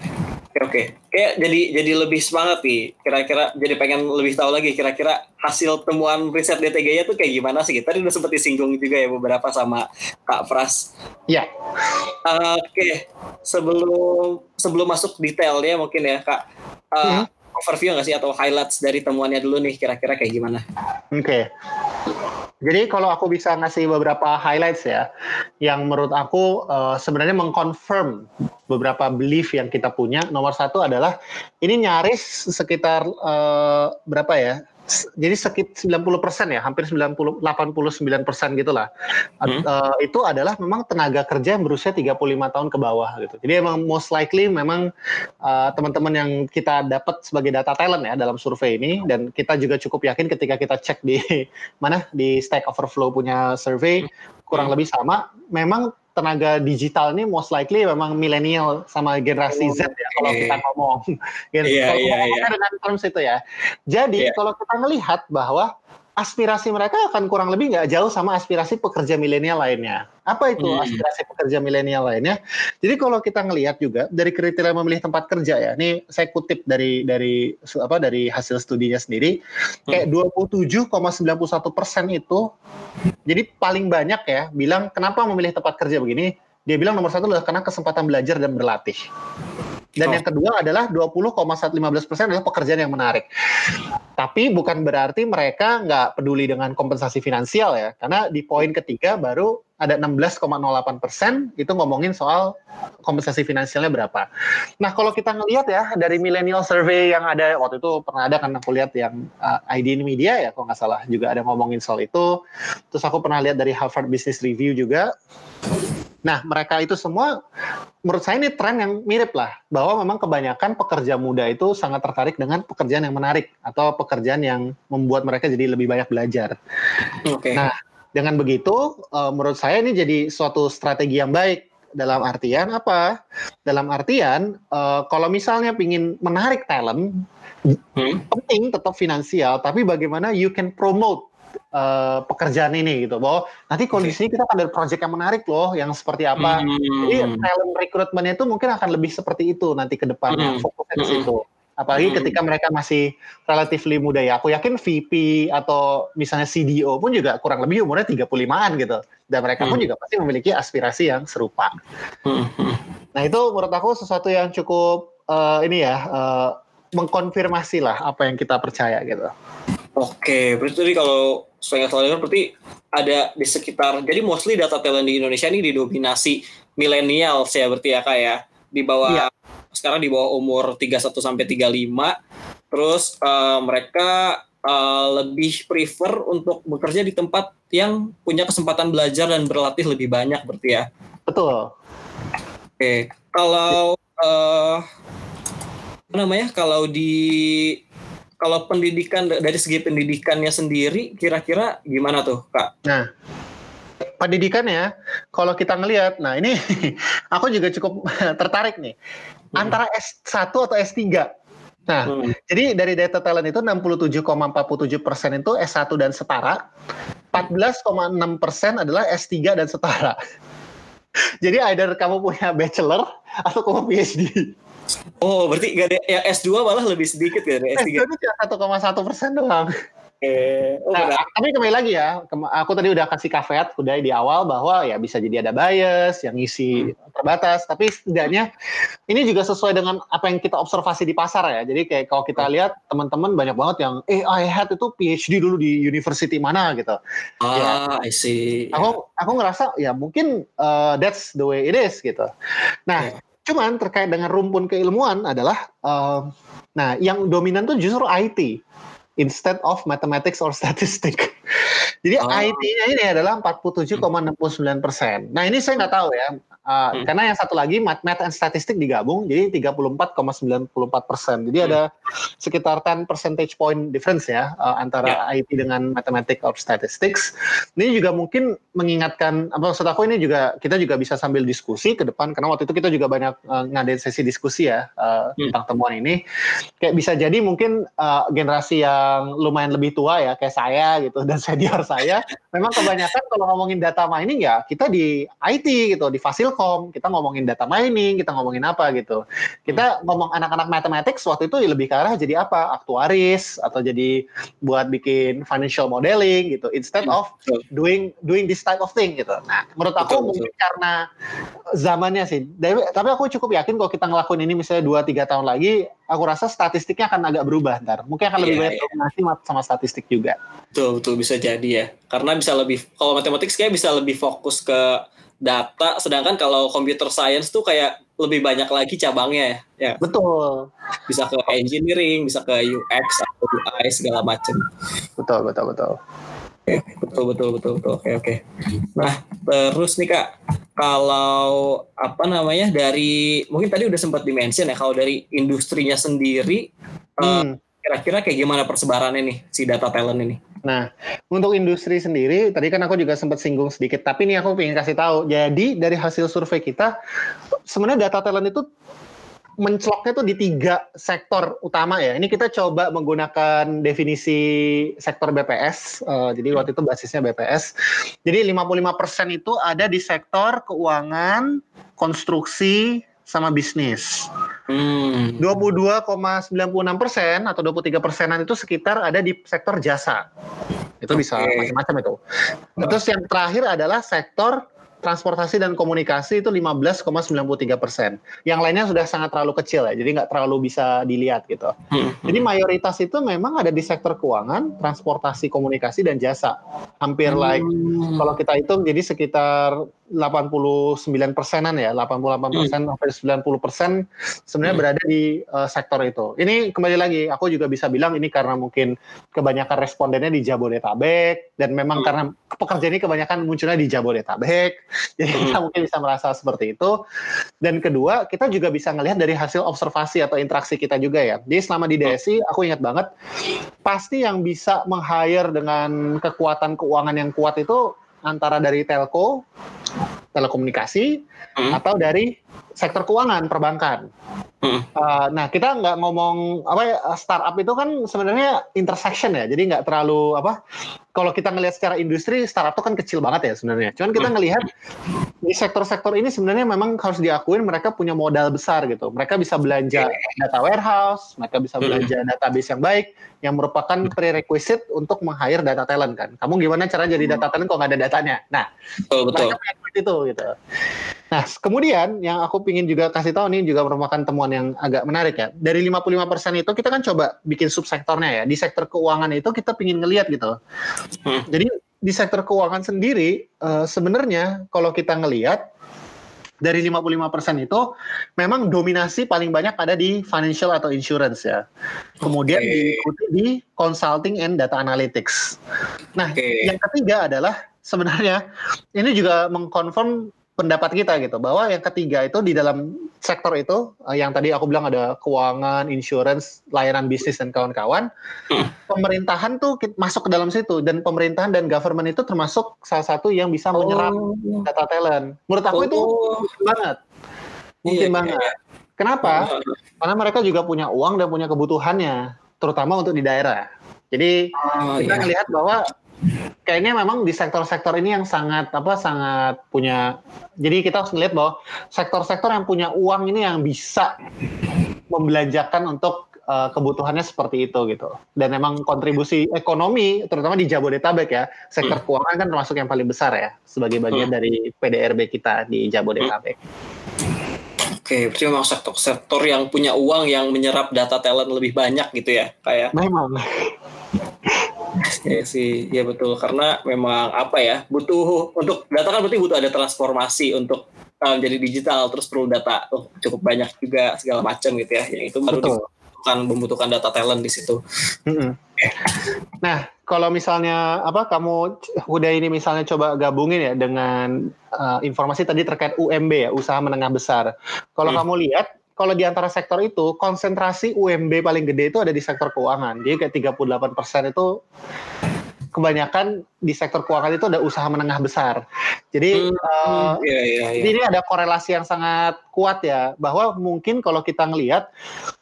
[0.49, 0.81] Oke, oke.
[1.11, 2.95] Kayak jadi jadi lebih semangat nih.
[3.03, 7.83] Kira-kira jadi pengen lebih tahu lagi kira-kira hasil temuan riset DTG-nya tuh kayak gimana sih?
[7.83, 9.91] Tadi udah sempat disinggung juga ya beberapa sama
[10.23, 10.95] Kak Pras.
[11.27, 11.51] Iya.
[12.23, 13.11] Uh, oke, okay.
[13.43, 16.41] sebelum sebelum masuk detailnya mungkin ya Kak.
[16.95, 17.25] Uh, hmm.
[17.59, 20.63] Overview nggak sih atau highlights dari temuannya dulu nih kira-kira kayak gimana?
[21.11, 21.27] Oke.
[21.27, 21.43] Okay.
[22.59, 25.07] Jadi kalau aku bisa ngasih beberapa highlights ya,
[25.63, 28.27] yang menurut aku uh, sebenarnya mengkonfirm
[28.67, 30.27] beberapa belief yang kita punya.
[30.27, 31.23] Nomor satu adalah
[31.63, 32.19] ini nyaris
[32.51, 34.55] sekitar uh, berapa ya?
[35.15, 38.89] Jadi sekitar 90 persen ya, hampir 90 89 persen gitulah.
[39.39, 39.61] Hmm.
[39.63, 43.35] Uh, itu adalah memang tenaga kerja yang berusia 35 tahun ke bawah gitu.
[43.45, 44.89] Jadi emang most likely memang
[45.39, 49.77] uh, teman-teman yang kita dapat sebagai data talent ya dalam survei ini dan kita juga
[49.77, 51.21] cukup yakin ketika kita cek di
[51.83, 54.09] mana di Stack Overflow punya survei
[54.49, 54.73] kurang hmm.
[54.75, 60.09] lebih sama, memang tenaga digital ini most likely memang milenial sama generasi oh, Z ya
[60.19, 60.97] kalau kita ngomong.
[61.53, 62.49] Yeah, kalau yeah, yeah.
[62.49, 63.37] dengan terms itu ya.
[63.85, 64.35] Jadi yeah.
[64.35, 65.77] kalau kita melihat bahwa
[66.19, 70.11] aspirasi mereka akan kurang lebih nggak jauh sama aspirasi pekerja milenial lainnya.
[70.27, 70.83] Apa itu hmm.
[70.83, 72.43] aspirasi pekerja milenial lainnya?
[72.83, 77.07] Jadi kalau kita ngelihat juga dari kriteria memilih tempat kerja ya, ini saya kutip dari
[77.07, 79.39] dari apa dari hasil studinya sendiri,
[79.87, 80.35] kayak hmm.
[80.51, 82.51] 27,91 persen itu,
[83.23, 86.35] jadi paling banyak ya bilang kenapa memilih tempat kerja begini?
[86.67, 88.99] Dia bilang nomor satu adalah karena kesempatan belajar dan berlatih.
[89.89, 90.13] Dan oh.
[90.13, 93.25] yang kedua adalah 20,15 persen adalah pekerjaan yang menarik.
[94.13, 99.57] Tapi bukan berarti mereka nggak peduli dengan kompensasi finansial ya, karena di poin ketiga baru
[99.79, 102.53] ada 16,08 persen itu ngomongin soal
[102.99, 104.27] kompensasi finansialnya berapa.
[104.77, 108.51] Nah kalau kita ngelihat ya dari millennial survey yang ada waktu itu pernah ada kan
[108.59, 112.43] aku lihat yang uh, ID Media ya kalau nggak salah juga ada ngomongin soal itu.
[112.91, 115.15] Terus aku pernah lihat dari Harvard Business Review juga
[116.19, 117.39] Nah, mereka itu semua
[117.99, 122.39] menurut saya ini tren yang mirip lah bahwa memang kebanyakan pekerja muda itu sangat tertarik
[122.39, 126.55] dengan pekerjaan yang menarik atau pekerjaan yang membuat mereka jadi lebih banyak belajar.
[127.27, 127.59] Okay.
[127.59, 127.75] Nah,
[128.15, 133.21] dengan begitu uh, menurut saya ini jadi suatu strategi yang baik dalam artian apa?
[133.65, 137.13] Dalam artian uh, kalau misalnya ingin menarik talent
[137.65, 138.15] hmm?
[138.31, 141.28] penting tetap finansial, tapi bagaimana you can promote
[141.73, 146.25] uh, pekerjaan ini gitu bahwa nanti kondisinya kita ada project yang menarik loh yang seperti
[146.25, 147.09] apa hmm.
[147.09, 150.61] jadi talent recruitmentnya itu mungkin akan lebih seperti itu nanti ke depannya hmm.
[150.61, 151.37] fokusnya ke situ
[151.79, 152.17] apalagi hmm.
[152.19, 153.15] ketika mereka masih
[153.47, 158.75] relatively muda ya aku yakin VP atau misalnya CDO pun juga kurang lebih umurnya 35-an
[158.75, 158.99] gitu
[159.31, 159.71] dan mereka hmm.
[159.71, 161.71] pun juga pasti memiliki aspirasi yang serupa
[162.27, 162.45] hmm.
[163.15, 166.49] nah itu menurut aku sesuatu yang cukup uh, ini ya uh,
[166.91, 169.31] mengkonfirmasi lah apa yang kita percaya gitu
[169.99, 172.55] Oke, berarti kalau saya nggak salah dengar berarti
[172.87, 176.41] ada di sekitar jadi mostly data talent di Indonesia ini didominasi
[176.79, 178.35] milenial ya berarti ya kak ya?
[178.71, 179.27] Di bawah ya.
[179.75, 187.03] sekarang di bawah umur 31 sampai 35 terus uh, mereka uh, lebih prefer untuk bekerja
[187.03, 190.83] di tempat yang punya kesempatan belajar dan berlatih lebih banyak berarti ya?
[191.27, 191.75] Betul.
[192.71, 194.79] Oke kalau uh,
[196.09, 197.83] apa namanya kalau di
[198.39, 202.79] kalau pendidikan dari segi pendidikannya sendiri kira-kira gimana tuh kak?
[202.87, 203.11] Nah
[204.19, 204.95] pendidikan ya
[205.31, 206.55] kalau kita ngelihat nah ini
[207.35, 208.07] aku juga cukup
[208.39, 209.55] tertarik nih hmm.
[209.55, 210.99] antara S1 atau S3
[211.87, 212.35] nah hmm.
[212.51, 216.69] jadi dari data talent itu 67,47 persen itu S1 dan setara
[217.31, 220.13] 14,6 persen adalah S3 dan setara
[221.43, 223.07] jadi either kamu punya bachelor
[223.47, 224.53] atau kamu PhD
[225.19, 227.85] Oh, berarti gak ada yang S2 malah lebih sedikit ya dari S3.
[227.85, 229.67] S2 itu cuma 1,1 persen doang.
[230.19, 234.43] Eh, oh, nah, tapi kembali lagi ya, aku tadi udah kasih caveat udah di awal
[234.43, 237.15] bahwa ya bisa jadi ada bias yang ngisi hmm.
[237.15, 238.51] terbatas, tapi setidaknya
[239.07, 241.63] ini juga sesuai dengan apa yang kita observasi di pasar ya.
[241.63, 242.51] Jadi kayak kalau kita hmm.
[242.51, 246.99] lihat teman-teman banyak banget yang eh I had itu PhD dulu di university mana gitu.
[247.39, 248.03] Ah, ya.
[248.03, 248.67] I see.
[248.75, 252.27] Aku aku ngerasa ya mungkin uh, that's the way it is gitu.
[252.83, 256.29] Nah, yeah Cuman terkait dengan rumpun keilmuan adalah, uh,
[256.77, 258.61] nah yang dominan tuh justru IT
[259.19, 261.35] instead of mathematics or statistic.
[262.05, 262.31] Jadi oh.
[262.31, 263.99] IT-nya ini adalah 47,69
[264.79, 265.27] persen.
[265.35, 266.29] Nah ini saya nggak tahu ya,
[266.63, 267.03] uh, hmm.
[267.03, 270.71] karena yang satu lagi math, math and statistik digabung, jadi 34,94
[271.03, 271.37] persen.
[271.51, 271.67] Jadi hmm.
[271.67, 271.81] ada
[272.39, 275.43] sekitar 10 percentage point difference ya uh, antara yeah.
[275.43, 277.35] IT dengan mathematics or statistics.
[277.75, 282.07] Ini juga mungkin mengingatkan, apa maksud aku ini juga kita juga bisa sambil diskusi ke
[282.07, 285.51] depan, karena waktu itu kita juga banyak uh, ngadain sesi diskusi ya uh, hmm.
[285.51, 286.23] tentang temuan ini.
[286.79, 291.39] Kayak bisa jadi mungkin uh, generasi yang lumayan lebih tua ya, kayak saya gitu dan
[291.45, 292.21] senior saya,
[292.53, 295.67] memang kebanyakan kalau ngomongin data mining ya kita di IT
[295.97, 299.25] gitu, di Fasilkom, kita ngomongin data mining, kita ngomongin apa gitu.
[299.65, 300.05] Kita hmm.
[300.05, 302.75] ngomong anak-anak mathematics waktu itu lebih ke arah jadi apa?
[302.77, 304.25] Aktuaris atau jadi
[304.61, 307.17] buat bikin financial modeling gitu instead hmm.
[307.17, 307.29] of
[307.73, 309.33] doing doing this type of thing gitu.
[309.45, 310.61] Nah, menurut aku betul, mungkin betul.
[310.61, 310.93] karena
[311.73, 312.45] zamannya sih.
[312.93, 316.49] Tapi aku cukup yakin kalau kita ngelakuin ini misalnya 2 3 tahun lagi, aku rasa
[316.49, 318.01] statistiknya akan agak berubah ntar.
[318.09, 319.37] Mungkin akan lebih yeah, banyak yeah.
[319.45, 320.41] sama statistik juga.
[320.73, 321.85] Betul, betul bisa jadi ya.
[322.09, 325.05] Karena bisa lebih kalau matematik kayak bisa lebih fokus ke
[325.37, 329.95] data, sedangkan kalau computer science tuh kayak lebih banyak lagi cabangnya ya.
[330.01, 330.73] Betul.
[331.07, 334.57] Bisa ke engineering, bisa ke UX atau UI segala macam.
[335.15, 335.93] Betul, betul, betul.
[336.69, 337.91] Oke, betul, betul, betul, betul.
[337.97, 338.33] Oke, oke.
[338.93, 339.13] Nah,
[339.73, 340.27] terus nih kak,
[340.77, 346.69] kalau apa namanya dari mungkin tadi udah sempat dimention ya, kalau dari industrinya sendiri,
[347.17, 347.25] hmm.
[347.25, 347.43] uh,
[347.81, 350.37] kira-kira kayak gimana persebarannya nih si data talent ini?
[350.61, 350.93] Nah,
[351.31, 354.93] untuk industri sendiri, tadi kan aku juga sempat singgung sedikit, tapi ini aku ingin kasih
[354.93, 355.25] tahu.
[355.25, 356.99] Jadi dari hasil survei kita,
[357.65, 358.61] sebenarnya data talent itu
[359.59, 362.15] menceloknya tuh di tiga sektor utama ya.
[362.15, 364.39] Ini kita coba menggunakan definisi
[364.95, 366.01] sektor BPS.
[366.07, 367.75] Uh, eh, jadi waktu itu basisnya BPS.
[368.23, 371.59] Jadi 55% itu ada di sektor keuangan,
[371.99, 374.25] konstruksi, sama bisnis.
[374.65, 375.37] Hmm.
[375.37, 376.49] 22,96
[376.97, 380.33] persen atau 23 persenan itu sekitar ada di sektor jasa.
[380.97, 381.21] Itu okay.
[381.21, 382.13] bisa macam-macam itu.
[382.89, 384.65] Terus yang terakhir adalah sektor
[384.99, 388.19] transportasi dan komunikasi itu 15,93 persen.
[388.43, 391.71] Yang lainnya sudah sangat terlalu kecil ya, jadi nggak terlalu bisa dilihat gitu.
[391.91, 392.11] Hmm.
[392.23, 396.59] Jadi mayoritas itu memang ada di sektor keuangan, transportasi, komunikasi dan jasa.
[396.99, 397.39] Hampir hmm.
[397.39, 397.65] like
[398.19, 402.89] kalau kita hitung jadi sekitar 89 persenan ya, 88 persen hmm.
[402.89, 403.09] sampai
[403.45, 403.91] 90 persen
[404.43, 404.81] sebenarnya hmm.
[404.81, 405.21] berada di
[405.53, 406.33] uh, sektor itu.
[406.41, 408.97] Ini kembali lagi, aku juga bisa bilang ini karena mungkin
[409.31, 412.05] kebanyakan respondennya di Jabodetabek dan memang hmm.
[412.05, 412.23] karena
[412.57, 414.71] pekerja ini kebanyakan munculnya di Jabodetabek,
[415.21, 415.41] jadi hmm.
[415.53, 417.05] kita mungkin bisa merasa seperti itu.
[417.61, 421.37] Dan kedua, kita juga bisa melihat dari hasil observasi atau interaksi kita juga ya.
[421.43, 423.11] Jadi selama di DSI, aku ingat banget,
[423.85, 427.93] pasti yang bisa meng-hire dengan kekuatan keuangan yang kuat itu
[428.23, 429.47] antara dari telco,
[430.39, 431.19] telekomunikasi,
[431.59, 431.71] hmm.
[431.75, 432.39] atau dari
[432.71, 434.07] sektor keuangan, perbankan.
[434.59, 434.83] Hmm.
[434.91, 439.83] Uh, nah kita nggak ngomong apa ya startup itu kan sebenarnya intersection ya, jadi nggak
[439.87, 440.63] terlalu apa.
[441.11, 443.91] Kalau kita ngelihat secara industri startup itu kan kecil banget ya sebenarnya.
[443.99, 444.35] Cuman kita hmm.
[444.39, 444.63] ngelihat
[445.39, 449.07] di sektor-sektor ini sebenarnya memang harus diakuin mereka punya modal besar gitu.
[449.07, 455.23] Mereka bisa belanja data warehouse, mereka bisa belanja database yang baik, yang merupakan prerequisite untuk
[455.23, 456.29] meng-hire data talent kan.
[456.35, 458.35] Kamu gimana cara jadi data talent kalau nggak ada datanya?
[458.51, 458.67] Nah,
[459.07, 459.47] betul, betul.
[459.89, 460.47] itu gitu.
[461.29, 465.35] Nah, kemudian yang aku pingin juga kasih tahu nih juga merupakan temuan yang agak menarik
[465.39, 465.47] ya.
[465.55, 468.43] Dari 55% itu kita kan coba bikin subsektornya ya.
[468.43, 470.59] Di sektor keuangan itu kita pingin ngelihat gitu.
[471.23, 471.45] Hmm.
[471.47, 471.69] Jadi
[471.99, 475.67] di sektor keuangan sendiri uh, sebenarnya kalau kita ngelihat
[476.59, 477.95] dari 55% itu
[478.35, 481.63] memang dominasi paling banyak ada di financial atau insurance ya.
[482.19, 482.99] Kemudian okay.
[482.99, 483.47] diikuti di
[483.79, 485.55] consulting and data analytics.
[486.19, 486.67] Nah, okay.
[486.67, 488.51] yang ketiga adalah sebenarnya
[488.91, 492.91] ini juga mengkonfirm pendapat kita gitu bahwa yang ketiga itu di dalam
[493.23, 498.11] sektor itu eh, yang tadi aku bilang ada keuangan, insurance, layanan bisnis dan kawan-kawan,
[498.51, 498.67] hmm.
[498.91, 503.47] pemerintahan tuh masuk ke dalam situ dan pemerintahan dan government itu termasuk salah satu yang
[503.55, 504.35] bisa menyerap oh.
[504.67, 505.39] data talent.
[505.47, 505.87] Menurut aku oh.
[505.87, 505.99] itu
[506.43, 506.97] mungkin banget,
[507.79, 508.35] mungkin iya, banget.
[508.35, 508.51] Iya.
[508.99, 509.33] Kenapa?
[509.95, 513.71] Karena mereka juga punya uang dan punya kebutuhannya, terutama untuk di daerah.
[514.11, 515.23] Jadi oh, kita iya.
[515.23, 515.87] melihat bahwa
[516.67, 520.19] kayaknya memang di sektor-sektor ini yang sangat apa sangat punya
[520.59, 521.51] jadi kita harus melihat bahwa
[521.87, 524.19] sektor-sektor yang punya uang ini yang bisa
[525.09, 531.43] membelanjakan untuk uh, kebutuhannya seperti itu gitu dan memang kontribusi ekonomi terutama di Jabodetabek ya
[531.71, 532.05] sektor hmm.
[532.05, 534.35] keuangan kan termasuk yang paling besar ya sebagai bagian hmm.
[534.35, 536.57] dari PDRB kita di Jabodetabek.
[538.09, 542.57] Oke, berarti memang sektor-sektor yang punya uang yang menyerap data talent lebih banyak gitu ya,
[542.65, 542.89] kayak.
[542.97, 543.37] Memang.
[545.27, 549.67] Ya sih, ya betul karena memang apa ya butuh untuk data kan berarti butuh ada
[549.67, 550.87] transformasi untuk
[551.19, 555.25] um, jadi digital terus perlu data oh, cukup banyak juga segala macam gitu ya yang
[555.27, 555.59] itu baru
[556.19, 557.79] membutuhkan membutuhkan data talent di situ.
[559.63, 565.63] Nah, kalau misalnya apa kamu udah ini misalnya coba gabungin ya dengan uh, informasi tadi
[565.63, 567.55] terkait UMB ya, usaha menengah besar.
[567.95, 568.19] Kalau hmm.
[568.19, 568.67] kamu lihat
[568.99, 572.99] kalau di antara sektor itu konsentrasi UMB paling gede itu ada di sektor keuangan.
[572.99, 574.59] Jadi kayak 38% itu
[575.71, 578.67] kebanyakan di sektor keuangan itu ada usaha menengah besar.
[579.15, 580.83] Jadi hmm, uh, iya, iya, iya.
[580.83, 584.91] ini ada korelasi yang sangat kuat ya bahwa mungkin kalau kita ngelihat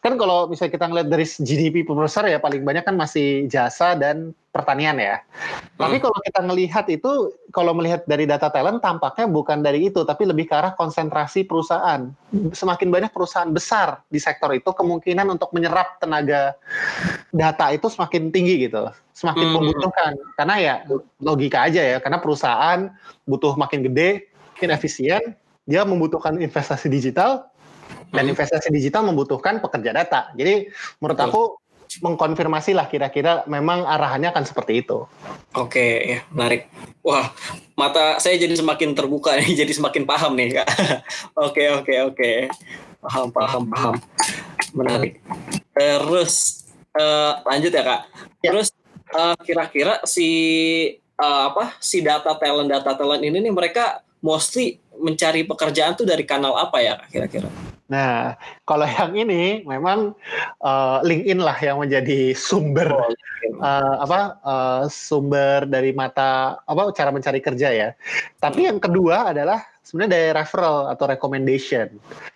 [0.05, 4.37] kan kalau misalnya kita ngelihat dari GDP perbesar ya paling banyak kan masih jasa dan
[4.51, 5.21] pertanian ya.
[5.21, 5.85] Hmm.
[5.85, 10.25] Tapi kalau kita melihat itu, kalau melihat dari data talent tampaknya bukan dari itu, tapi
[10.25, 12.09] lebih ke arah konsentrasi perusahaan.
[12.55, 16.57] Semakin banyak perusahaan besar di sektor itu, kemungkinan untuk menyerap tenaga
[17.29, 19.55] data itu semakin tinggi gitu, semakin hmm.
[19.55, 20.11] membutuhkan.
[20.33, 20.75] Karena ya
[21.21, 22.89] logika aja ya, karena perusahaan
[23.29, 25.21] butuh makin gede, makin efisien,
[25.69, 27.45] dia membutuhkan investasi digital,
[28.09, 28.33] dan hmm.
[28.33, 30.31] investasi digital membutuhkan pekerja data.
[30.33, 31.41] Jadi menurut aku
[32.01, 35.05] mengkonfirmasi lah kira-kira memang arahannya akan seperti itu.
[35.57, 36.69] Oke, ya, menarik.
[37.01, 37.33] Wah,
[37.73, 40.67] mata saya jadi semakin terbuka nih, jadi semakin paham nih, Kak.
[41.47, 42.31] oke, oke, oke.
[43.01, 43.95] Paham, paham, paham.
[44.73, 45.21] Menarik.
[45.73, 46.65] Terus
[46.97, 48.01] uh, lanjut ya, Kak.
[48.43, 48.49] Ya.
[48.53, 48.69] Terus
[49.13, 50.29] uh, kira-kira si
[51.17, 56.25] uh, apa si data talent data talent ini nih mereka mostly mencari pekerjaan tuh dari
[56.25, 57.49] kanal apa ya kira-kira?
[57.87, 58.35] Nah,
[58.67, 60.13] kalau yang ini memang
[60.63, 63.11] uh, LinkedIn lah yang menjadi sumber oh,
[63.63, 67.89] uh, apa uh, sumber dari mata apa cara mencari kerja ya.
[68.39, 71.87] Tapi yang kedua adalah sebenarnya dari referral atau recommendation.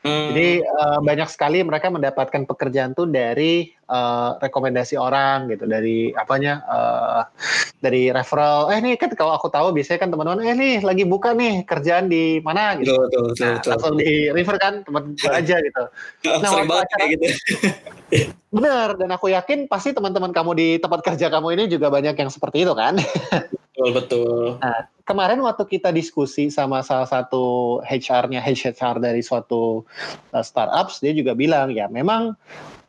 [0.08, 0.32] Hmm.
[0.32, 6.64] Jadi uh, banyak sekali mereka mendapatkan pekerjaan tuh dari uh, rekomendasi orang gitu, dari apanya
[6.64, 7.22] uh,
[7.84, 8.72] dari referral.
[8.72, 12.08] Eh nih kan kalau aku tahu biasanya kan teman-teman eh nih lagi buka nih kerjaan
[12.08, 12.96] di mana gitu.
[12.96, 13.72] Betul, betul, betul, nah, betul.
[13.76, 15.04] Langsung di refer kan teman
[15.44, 15.84] aja gitu.
[16.24, 17.26] Nah, Sering banget kayak gitu.
[18.52, 22.28] Bener, dan aku yakin pasti teman-teman kamu di tempat kerja kamu ini juga banyak yang
[22.28, 23.00] seperti itu kan.
[23.72, 24.60] Betul betul.
[24.60, 29.86] Nah, kemarin waktu kita diskusi sama salah satu HR-nya HR dari suatu
[30.34, 32.36] uh, startups, dia juga bilang ya memang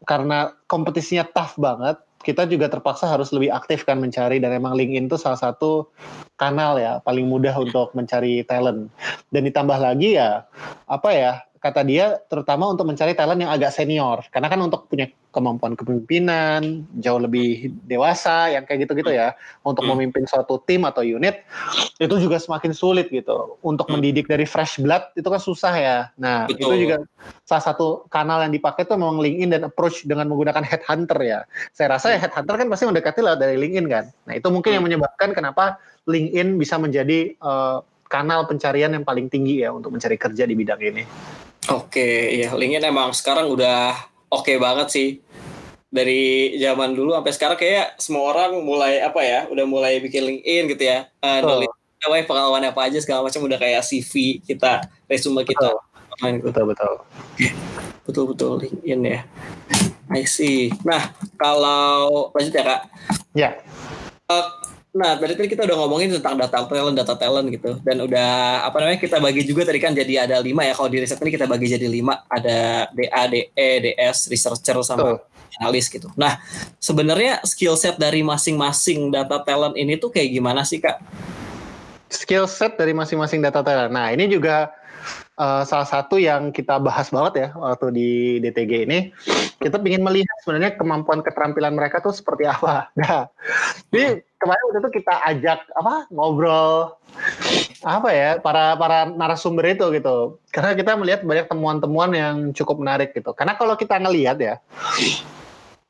[0.05, 5.11] karena kompetisinya tough banget, kita juga terpaksa harus lebih aktif kan mencari dan memang LinkedIn
[5.11, 5.91] itu salah satu
[6.39, 8.91] kanal ya paling mudah untuk mencari talent.
[9.31, 10.47] Dan ditambah lagi ya
[10.87, 15.07] apa ya kata dia terutama untuk mencari talent yang agak senior karena kan untuk punya
[15.31, 19.95] kemampuan kepemimpinan jauh lebih dewasa yang kayak gitu-gitu ya untuk hmm.
[19.95, 21.47] memimpin suatu tim atau unit
[22.03, 23.95] itu juga semakin sulit gitu untuk hmm.
[23.95, 26.75] mendidik dari fresh blood itu kan susah ya nah Betul.
[26.75, 26.97] itu juga
[27.47, 31.95] salah satu kanal yang dipakai itu memang LinkedIn dan approach dengan menggunakan headhunter ya saya
[31.95, 34.77] rasa ya headhunter kan pasti mendekati lah dari LinkedIn kan nah itu mungkin hmm.
[34.83, 35.79] yang menyebabkan kenapa
[36.11, 40.81] LinkedIn bisa menjadi uh, kanal pencarian yang paling tinggi ya untuk mencari kerja di bidang
[40.85, 41.03] ini.
[41.71, 43.95] Oke, ya LinkedIn emang sekarang udah
[44.27, 45.09] oke okay banget sih.
[45.93, 50.65] Dari zaman dulu sampai sekarang kayak semua orang mulai apa ya, udah mulai bikin LinkedIn
[50.75, 51.07] gitu ya.
[51.23, 51.71] Uh, oh.
[52.03, 55.71] pengalaman apa aja segala macam udah kayak CV kita, resume kita.
[56.19, 56.67] Betul, betul.
[56.67, 56.95] Betul,
[58.03, 59.21] betul, betul LinkedIn ya.
[60.11, 60.75] I see.
[60.83, 62.81] Nah, kalau lanjut ya kak.
[63.33, 63.51] Ya.
[64.27, 68.61] Uh, Nah, tadi kan kita udah ngomongin tentang data talent, data talent gitu, dan udah
[68.69, 70.77] apa namanya kita bagi juga tadi kan jadi ada lima ya.
[70.77, 75.19] Kalau di riset ini kita bagi jadi lima, ada DA, DE, DS, researcher sama oh.
[75.65, 76.13] analis gitu.
[76.13, 76.37] Nah,
[76.77, 81.01] sebenarnya skill set dari masing-masing data talent ini tuh kayak gimana sih kak?
[82.13, 83.97] Skill set dari masing-masing data talent.
[83.97, 84.77] Nah, ini juga
[85.43, 88.99] uh, salah satu yang kita bahas banget ya waktu di DTG ini.
[89.59, 92.87] Kita ingin melihat sebenarnya kemampuan keterampilan mereka tuh seperti apa.
[93.03, 93.27] Nah,
[93.91, 96.95] ini kemarin waktu itu kita ajak apa ngobrol
[97.83, 100.39] apa ya para para narasumber itu gitu.
[100.55, 103.35] Karena kita melihat banyak temuan-temuan yang cukup menarik gitu.
[103.35, 104.55] Karena kalau kita ngelihat ya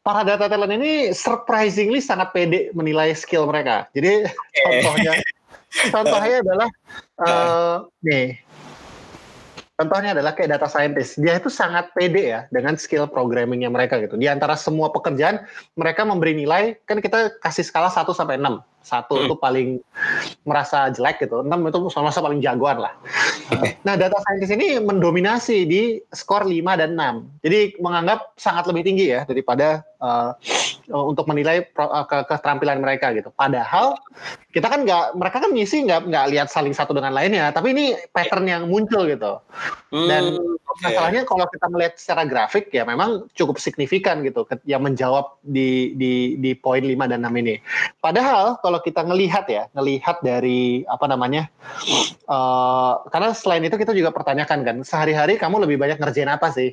[0.03, 3.87] para data talent ini surprisingly sangat pede menilai skill mereka.
[3.95, 4.27] Jadi
[4.67, 5.13] contohnya
[5.95, 6.69] contohnya adalah
[7.23, 8.42] uh, nih
[9.83, 11.19] Contohnya adalah kayak data scientist.
[11.19, 14.15] Dia itu sangat pede ya dengan skill programmingnya mereka gitu.
[14.15, 15.43] Di antara semua pekerjaan,
[15.75, 19.25] mereka memberi nilai, kan kita kasih skala 1 sampai 6 satu hmm.
[19.27, 19.69] itu paling
[20.47, 22.95] merasa jelek gitu enam itu sama paling jagoan lah.
[23.87, 25.83] Nah data scientist ini mendominasi di
[26.15, 30.35] skor 5 dan 6 jadi menganggap sangat lebih tinggi ya daripada uh,
[30.91, 33.31] untuk menilai pro, uh, ke keterampilan mereka gitu.
[33.33, 33.95] Padahal
[34.51, 37.55] kita kan nggak mereka kan ngisi nggak nggak lihat saling satu dengan lainnya.
[37.55, 39.39] Tapi ini pattern yang muncul gitu.
[39.95, 45.37] Dan hmm, masalahnya kalau kita melihat secara grafik ya memang cukup signifikan gitu yang menjawab
[45.43, 47.59] di di di poin 5 dan 6 ini.
[48.01, 51.51] Padahal kalau kita ngelihat ya, ngelihat dari apa namanya?
[52.31, 56.73] Uh, karena selain itu kita juga pertanyakan kan, sehari-hari kamu lebih banyak ngerjain apa sih?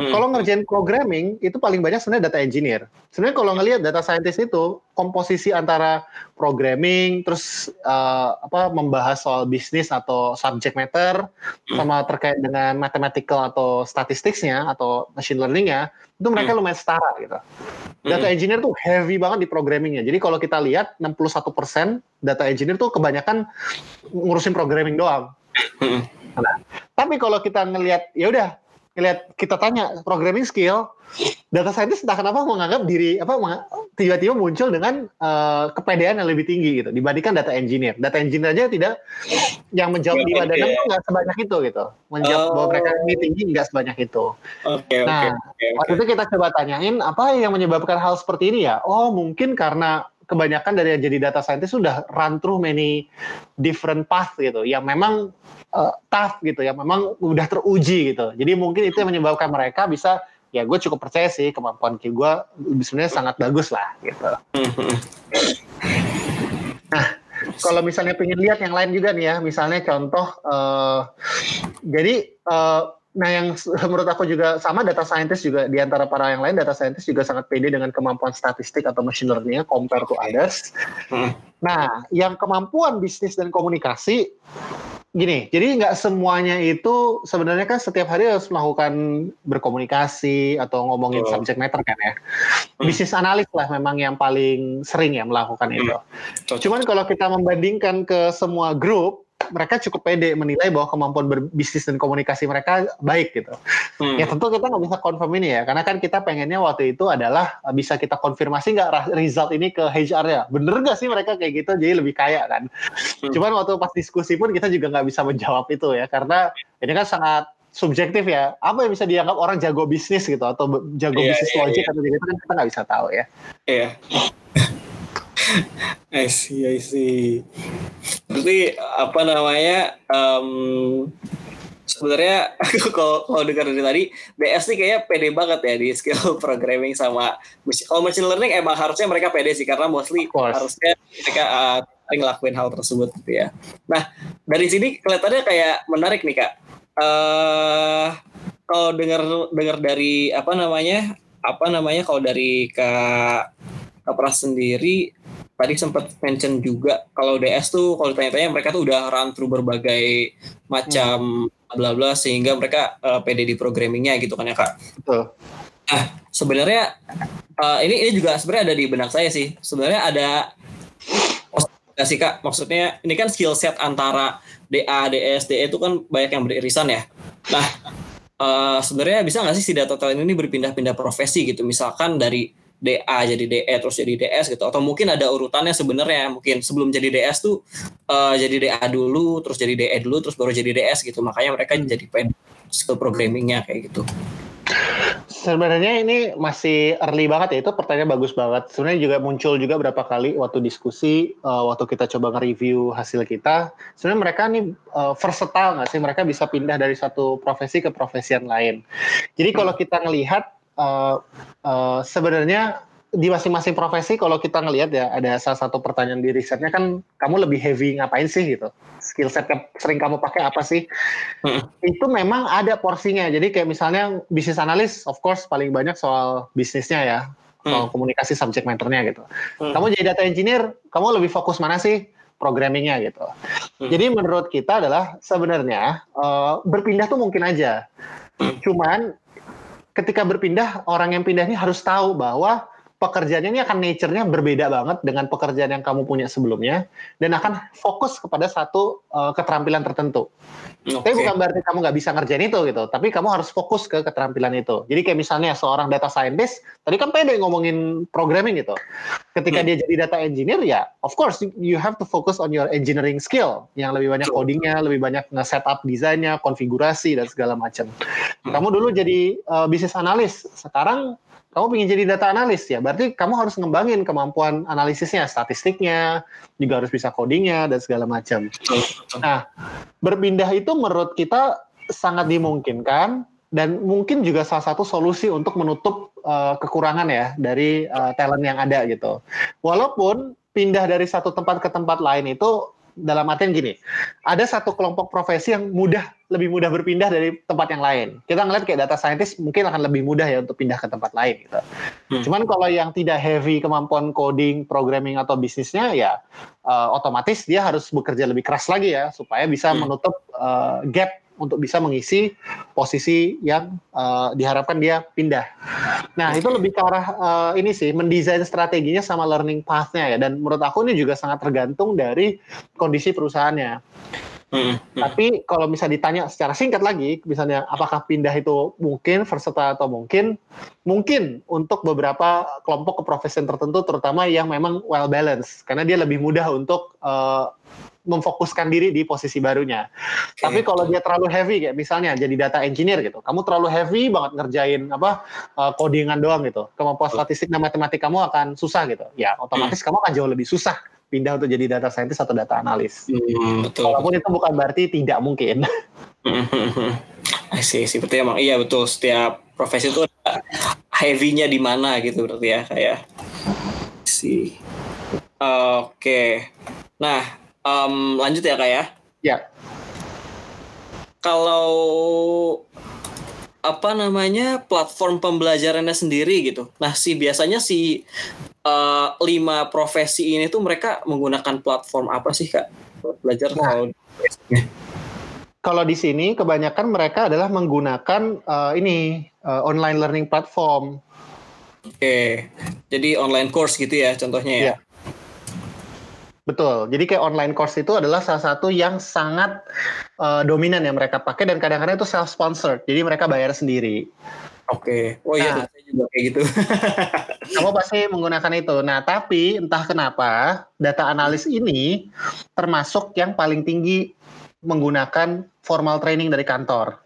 [0.00, 0.10] Hmm.
[0.10, 2.90] Kalau ngerjain programming itu paling banyak sebenarnya data engineer.
[3.12, 9.92] Sebenarnya kalau ngelihat data scientist itu komposisi antara programming terus uh, apa membahas soal bisnis
[9.92, 11.76] atau subject matter hmm.
[11.76, 16.58] sama terkait dengan mathematical atau statistiknya atau machine learningnya itu mereka hmm.
[16.58, 17.38] lumayan setara gitu.
[18.08, 18.34] Data hmm.
[18.34, 20.00] engineer tuh heavy banget di programmingnya.
[20.00, 23.44] Jadi kalau kita lihat 61% data engineer tuh kebanyakan
[24.10, 25.36] ngurusin programming doang.
[26.36, 26.56] Nah,
[26.96, 28.48] tapi kalau kita ngelihat ya udah
[28.96, 30.90] ngelihat kita tanya programming skill
[31.54, 33.38] data scientist entah kenapa menganggap diri apa
[33.94, 37.94] tiba-tiba muncul dengan uh, kepedean yang lebih tinggi gitu dibandingkan data engineer.
[37.96, 39.00] Data engineer aja tidak
[39.72, 41.84] yang menjawab lima dan enam nggak sebanyak itu gitu.
[42.12, 42.52] Menjawab oh.
[42.58, 44.24] bahwa mereka ini tinggi nggak sebanyak itu.
[44.66, 48.68] Okay, nah, okay, okay, waktu itu kita coba tanyain apa yang menyebabkan hal seperti ini
[48.68, 48.82] ya?
[48.84, 53.06] Oh, mungkin karena kebanyakan dari yang jadi data scientist sudah run through many
[53.58, 55.30] different path gitu yang memang
[55.72, 60.22] uh, tough gitu yang memang udah teruji gitu jadi mungkin itu yang menyebabkan mereka bisa
[60.54, 62.32] ya gue cukup percaya sih kemampuan Ki gue
[62.80, 64.24] sebenarnya sangat bagus lah gitu.
[66.86, 67.06] Nah,
[67.60, 71.10] kalau misalnya pengen lihat yang lain juga nih ya, misalnya contoh, uh,
[71.84, 73.56] jadi uh, nah yang
[73.90, 77.24] menurut aku juga sama data scientist juga di antara para yang lain data scientist juga
[77.24, 80.76] sangat pede dengan kemampuan statistik atau machine learning compare to others.
[81.08, 81.32] Hmm.
[81.64, 84.28] Nah, yang kemampuan bisnis dan komunikasi
[85.16, 88.92] gini, jadi nggak semuanya itu sebenarnya kan setiap hari harus melakukan
[89.48, 91.32] berkomunikasi atau ngomongin oh.
[91.32, 92.12] subject matter kan ya.
[92.76, 92.84] Hmm.
[92.84, 95.80] Bisnis analis lah memang yang paling sering ya melakukan hmm.
[95.80, 95.96] itu.
[96.60, 102.00] Cuman kalau kita membandingkan ke semua grup, mereka cukup pede menilai bahwa kemampuan berbisnis dan
[102.00, 103.54] komunikasi mereka baik gitu.
[104.00, 104.18] Hmm.
[104.18, 107.60] Ya tentu kita nggak bisa confirm ini ya, karena kan kita pengennya waktu itu adalah
[107.62, 111.64] eh, bisa kita konfirmasi nggak result ini ke HR ya, bener nggak sih mereka kayak
[111.64, 112.66] gitu, jadi lebih kaya kan.
[113.22, 113.32] Hmm.
[113.32, 116.50] Cuman waktu pas diskusi pun kita juga nggak bisa menjawab itu ya, karena
[116.82, 117.44] ini kan sangat
[117.76, 118.56] subjektif ya.
[118.64, 121.92] Apa yang bisa dianggap orang jago bisnis gitu atau jago yeah, bisnis yeah, logik yeah.
[121.92, 123.24] atau gitu kan kita nggak bisa tahu ya.
[123.68, 123.88] Iya.
[124.10, 124.84] Yeah.
[126.10, 127.42] I see, I see.
[128.26, 130.00] Berarti apa namanya?
[130.10, 130.48] Um,
[131.86, 132.58] sebenarnya
[132.96, 134.02] kalau kalau dengar dari tadi
[134.36, 137.38] DS nih kayaknya pede banget ya di skill programming sama
[137.86, 141.80] kalau machine learning emang harusnya mereka pede sih karena mostly harusnya mereka uh,
[142.10, 143.54] ngelakuin hal tersebut gitu ya.
[143.86, 144.10] Nah
[144.44, 146.52] dari sini kelihatannya kayak menarik nih kak.
[146.96, 148.12] Uh,
[148.66, 149.22] kalau dengar
[149.54, 153.54] dengar dari apa namanya apa namanya kalau dari kak
[154.06, 155.10] Pras sendiri
[155.56, 160.36] tadi sempat mention juga kalau DS tuh kalau ditanya-tanya mereka tuh udah run through berbagai
[160.68, 161.76] macam hmm.
[161.80, 164.76] bla bla sehingga mereka uh, pede di programmingnya gitu kan ya kak.
[165.00, 165.32] Betul.
[165.88, 167.00] Nah sebenarnya
[167.56, 169.56] uh, ini ini juga sebenarnya ada di benak saya sih.
[169.64, 170.28] Sebenarnya ada
[171.96, 172.44] nggak sih kak?
[172.44, 177.08] Maksudnya ini kan skill set antara DA, DS, DE itu kan banyak yang beririsan ya.
[177.48, 177.66] Nah
[178.44, 181.64] uh, sebenarnya bisa nggak sih si data talent ini berpindah-pindah profesi gitu?
[181.64, 186.60] Misalkan dari DA jadi DE terus jadi DS gitu atau mungkin ada urutannya sebenarnya mungkin
[186.60, 187.64] sebelum jadi DS tuh
[188.08, 191.76] uh, jadi DA dulu terus jadi DE dulu terus baru jadi DS gitu makanya mereka
[191.80, 192.36] jadi pen
[192.68, 194.04] skill programmingnya kayak gitu
[195.26, 198.66] Sebenarnya ini masih early banget ya itu pertanyaan bagus banget.
[198.74, 203.70] Sebenarnya juga muncul juga berapa kali waktu diskusi uh, waktu kita coba nge-review hasil kita.
[203.94, 206.00] Sebenarnya mereka nih uh, versatile nggak sih?
[206.02, 208.82] Mereka bisa pindah dari satu profesi ke profesi yang lain.
[209.38, 211.20] Jadi kalau kita ngelihat uh,
[211.64, 216.68] uh, sebenarnya di masing-masing profesi kalau kita ngelihat ya ada salah satu pertanyaan di risetnya
[216.68, 218.68] kan kamu lebih heavy ngapain sih gitu
[219.00, 220.84] skill set yang sering kamu pakai apa sih
[221.40, 221.64] hmm.
[221.80, 227.00] itu memang ada porsinya jadi kayak misalnya bisnis analis of course paling banyak soal bisnisnya
[227.00, 227.18] ya
[227.64, 227.72] hmm.
[227.72, 229.22] soal komunikasi subject matternya gitu
[229.62, 229.72] hmm.
[229.72, 230.62] kamu jadi data engineer
[230.92, 232.04] kamu lebih fokus mana sih
[232.36, 233.24] programmingnya gitu
[233.80, 233.88] hmm.
[233.88, 237.88] jadi menurut kita adalah sebenarnya uh, berpindah tuh mungkin aja
[238.42, 238.60] hmm.
[238.60, 239.16] cuman
[239.96, 242.68] ketika berpindah orang yang pindah ini harus tahu bahwa
[243.06, 246.90] pekerjaannya ini akan nature-nya berbeda banget dengan pekerjaan yang kamu punya sebelumnya
[247.22, 250.26] dan akan fokus kepada satu uh, keterampilan tertentu.
[250.86, 251.02] Okay.
[251.02, 254.54] Tapi bukan berarti kamu nggak bisa ngerjain itu gitu, tapi kamu harus fokus ke keterampilan
[254.54, 254.86] itu.
[254.86, 258.78] Jadi kayak misalnya seorang data scientist, tadi kan pede ngomongin programming gitu.
[259.34, 259.66] Ketika hmm.
[259.66, 263.66] dia jadi data engineer ya, of course you have to focus on your engineering skill
[263.74, 267.90] yang lebih banyak codingnya, lebih banyak nge-setup desainnya, konfigurasi dan segala macam.
[268.46, 268.54] Hmm.
[268.54, 271.18] Kamu dulu jadi uh, bisnis analis, sekarang
[271.56, 276.20] kamu ingin jadi data analis ya, berarti kamu harus ngembangin kemampuan analisisnya, statistiknya,
[276.60, 278.52] juga harus bisa codingnya dan segala macam.
[279.24, 279.48] Nah,
[280.04, 281.56] berpindah itu menurut kita
[281.88, 283.24] sangat dimungkinkan
[283.56, 288.60] dan mungkin juga salah satu solusi untuk menutup uh, kekurangan ya dari uh, talent yang
[288.60, 289.24] ada gitu.
[289.64, 292.68] Walaupun pindah dari satu tempat ke tempat lain itu
[293.00, 293.80] dalam artian gini,
[294.28, 298.08] ada satu kelompok profesi yang mudah lebih mudah berpindah dari tempat yang lain.
[298.26, 301.46] Kita ngeliat kayak data scientist mungkin akan lebih mudah ya untuk pindah ke tempat lain
[301.46, 301.60] gitu.
[302.10, 302.22] Hmm.
[302.26, 306.18] Cuman kalau yang tidak heavy kemampuan coding, programming atau bisnisnya ya
[306.66, 309.86] uh, otomatis dia harus bekerja lebih keras lagi ya supaya bisa hmm.
[309.86, 312.32] menutup uh, gap untuk bisa mengisi
[312.72, 315.44] posisi yang uh, diharapkan dia pindah.
[316.16, 320.40] Nah itu lebih ke arah uh, ini sih mendesain strateginya sama learning path-nya ya dan
[320.40, 322.40] menurut aku ini juga sangat tergantung dari
[322.74, 323.84] kondisi perusahaannya.
[324.46, 324.78] Hmm.
[324.94, 330.38] Tapi kalau bisa ditanya secara singkat lagi, misalnya apakah pindah itu mungkin versatile atau mungkin,
[330.86, 336.46] mungkin untuk beberapa kelompok keprofesian tertentu, terutama yang memang well balanced, karena dia lebih mudah
[336.54, 337.50] untuk uh,
[338.06, 339.90] memfokuskan diri di posisi barunya.
[340.38, 340.46] Okay.
[340.46, 344.30] Tapi kalau dia terlalu heavy kayak misalnya jadi data engineer gitu, kamu terlalu heavy banget
[344.38, 345.26] ngerjain apa
[345.58, 346.70] uh, codingan doang gitu.
[346.78, 349.10] Kemampuan statistik dan matematik kamu akan susah gitu.
[349.18, 349.86] Ya otomatis hmm.
[349.90, 353.06] kamu akan jauh lebih susah pindah untuk jadi data scientist atau data analis.
[353.06, 353.86] Hmm, betul.
[353.86, 355.62] Walaupun itu bukan berarti tidak mungkin.
[357.62, 360.04] sih, seperti emang iya betul setiap profesi itu
[360.90, 362.98] heavy-nya di mana gitu berarti ya kayak
[364.02, 364.58] sih.
[365.36, 365.92] Oke.
[366.00, 366.30] Okay.
[366.96, 367.22] Nah,
[367.62, 368.84] um, lanjut ya kak ya.
[369.20, 369.36] Ya.
[371.20, 371.68] Kalau
[373.66, 376.70] apa namanya platform pembelajarannya sendiri gitu.
[376.78, 378.06] Nah si biasanya si
[378.66, 382.66] uh, lima profesi ini tuh mereka menggunakan platform apa sih kak
[383.22, 383.86] belajar nah,
[385.66, 391.02] kalau di sini kebanyakan mereka adalah menggunakan uh, ini uh, online learning platform.
[391.82, 392.50] Oke,
[392.86, 394.66] jadi online course gitu ya contohnya ya.
[394.70, 394.74] ya.
[396.46, 396.86] Betul.
[396.94, 399.66] Jadi kayak online course itu adalah salah satu yang sangat
[400.22, 402.86] uh, dominan yang mereka pakai dan kadang-kadang itu self sponsored.
[402.86, 404.06] Jadi mereka bayar sendiri.
[404.70, 405.18] Oke.
[405.18, 405.26] Okay.
[405.26, 406.40] Oh iya, nah, saya juga kayak gitu.
[407.54, 408.76] kamu pasti menggunakan itu.
[408.82, 410.30] Nah, tapi entah kenapa
[410.80, 412.10] data analis ini
[412.56, 414.10] termasuk yang paling tinggi
[414.64, 416.98] menggunakan formal training dari kantor.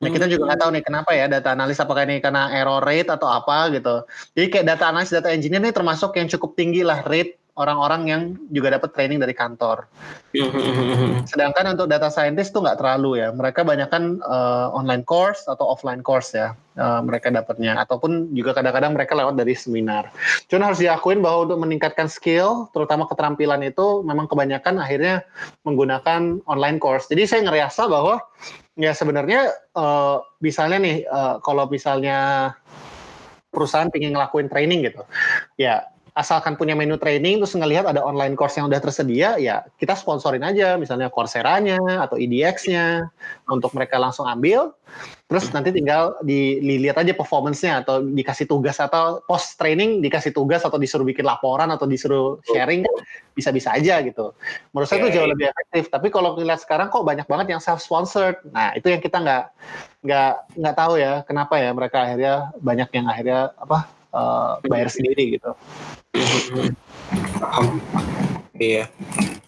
[0.00, 3.08] Nah, kita juga nggak tahu nih kenapa ya data analis apakah ini karena error rate
[3.08, 4.04] atau apa gitu.
[4.36, 8.22] Jadi kayak data analis, data engineer ini termasuk yang cukup tinggi lah rate orang-orang yang
[8.50, 9.86] juga dapat training dari kantor.
[11.30, 13.30] Sedangkan untuk data scientist tuh nggak terlalu ya.
[13.30, 17.78] Mereka banyakkan uh, online course atau offline course ya uh, mereka dapatnya.
[17.78, 20.10] Ataupun juga kadang-kadang mereka lewat dari seminar.
[20.50, 25.22] Cuman harus diakuin bahwa untuk meningkatkan skill, terutama keterampilan itu memang kebanyakan akhirnya
[25.62, 27.06] menggunakan online course.
[27.06, 28.18] Jadi saya ngerasa bahwa
[28.74, 32.50] ya sebenarnya uh, misalnya nih uh, kalau misalnya
[33.54, 35.06] perusahaan ingin ngelakuin training gitu,
[35.54, 39.98] ya asalkan punya menu training terus ngelihat ada online course yang udah tersedia ya kita
[39.98, 40.78] sponsorin aja.
[40.78, 43.10] Misalnya Coursera-nya atau EDX-nya
[43.50, 44.70] untuk mereka langsung ambil.
[45.26, 50.78] Terus nanti tinggal dilihat aja performance-nya atau dikasih tugas atau post training dikasih tugas atau
[50.78, 52.86] disuruh bikin laporan atau disuruh sharing
[53.34, 54.30] bisa-bisa aja gitu.
[54.70, 55.90] Menurut saya itu jauh lebih efektif.
[55.90, 59.44] Tapi kalau ngeliat sekarang kok banyak banget yang self sponsored nah itu yang kita nggak
[60.04, 65.34] nggak nggak tahu ya kenapa ya mereka akhirnya banyak yang akhirnya apa uh, bayar sendiri
[65.36, 65.50] gitu.
[68.54, 68.86] Iya,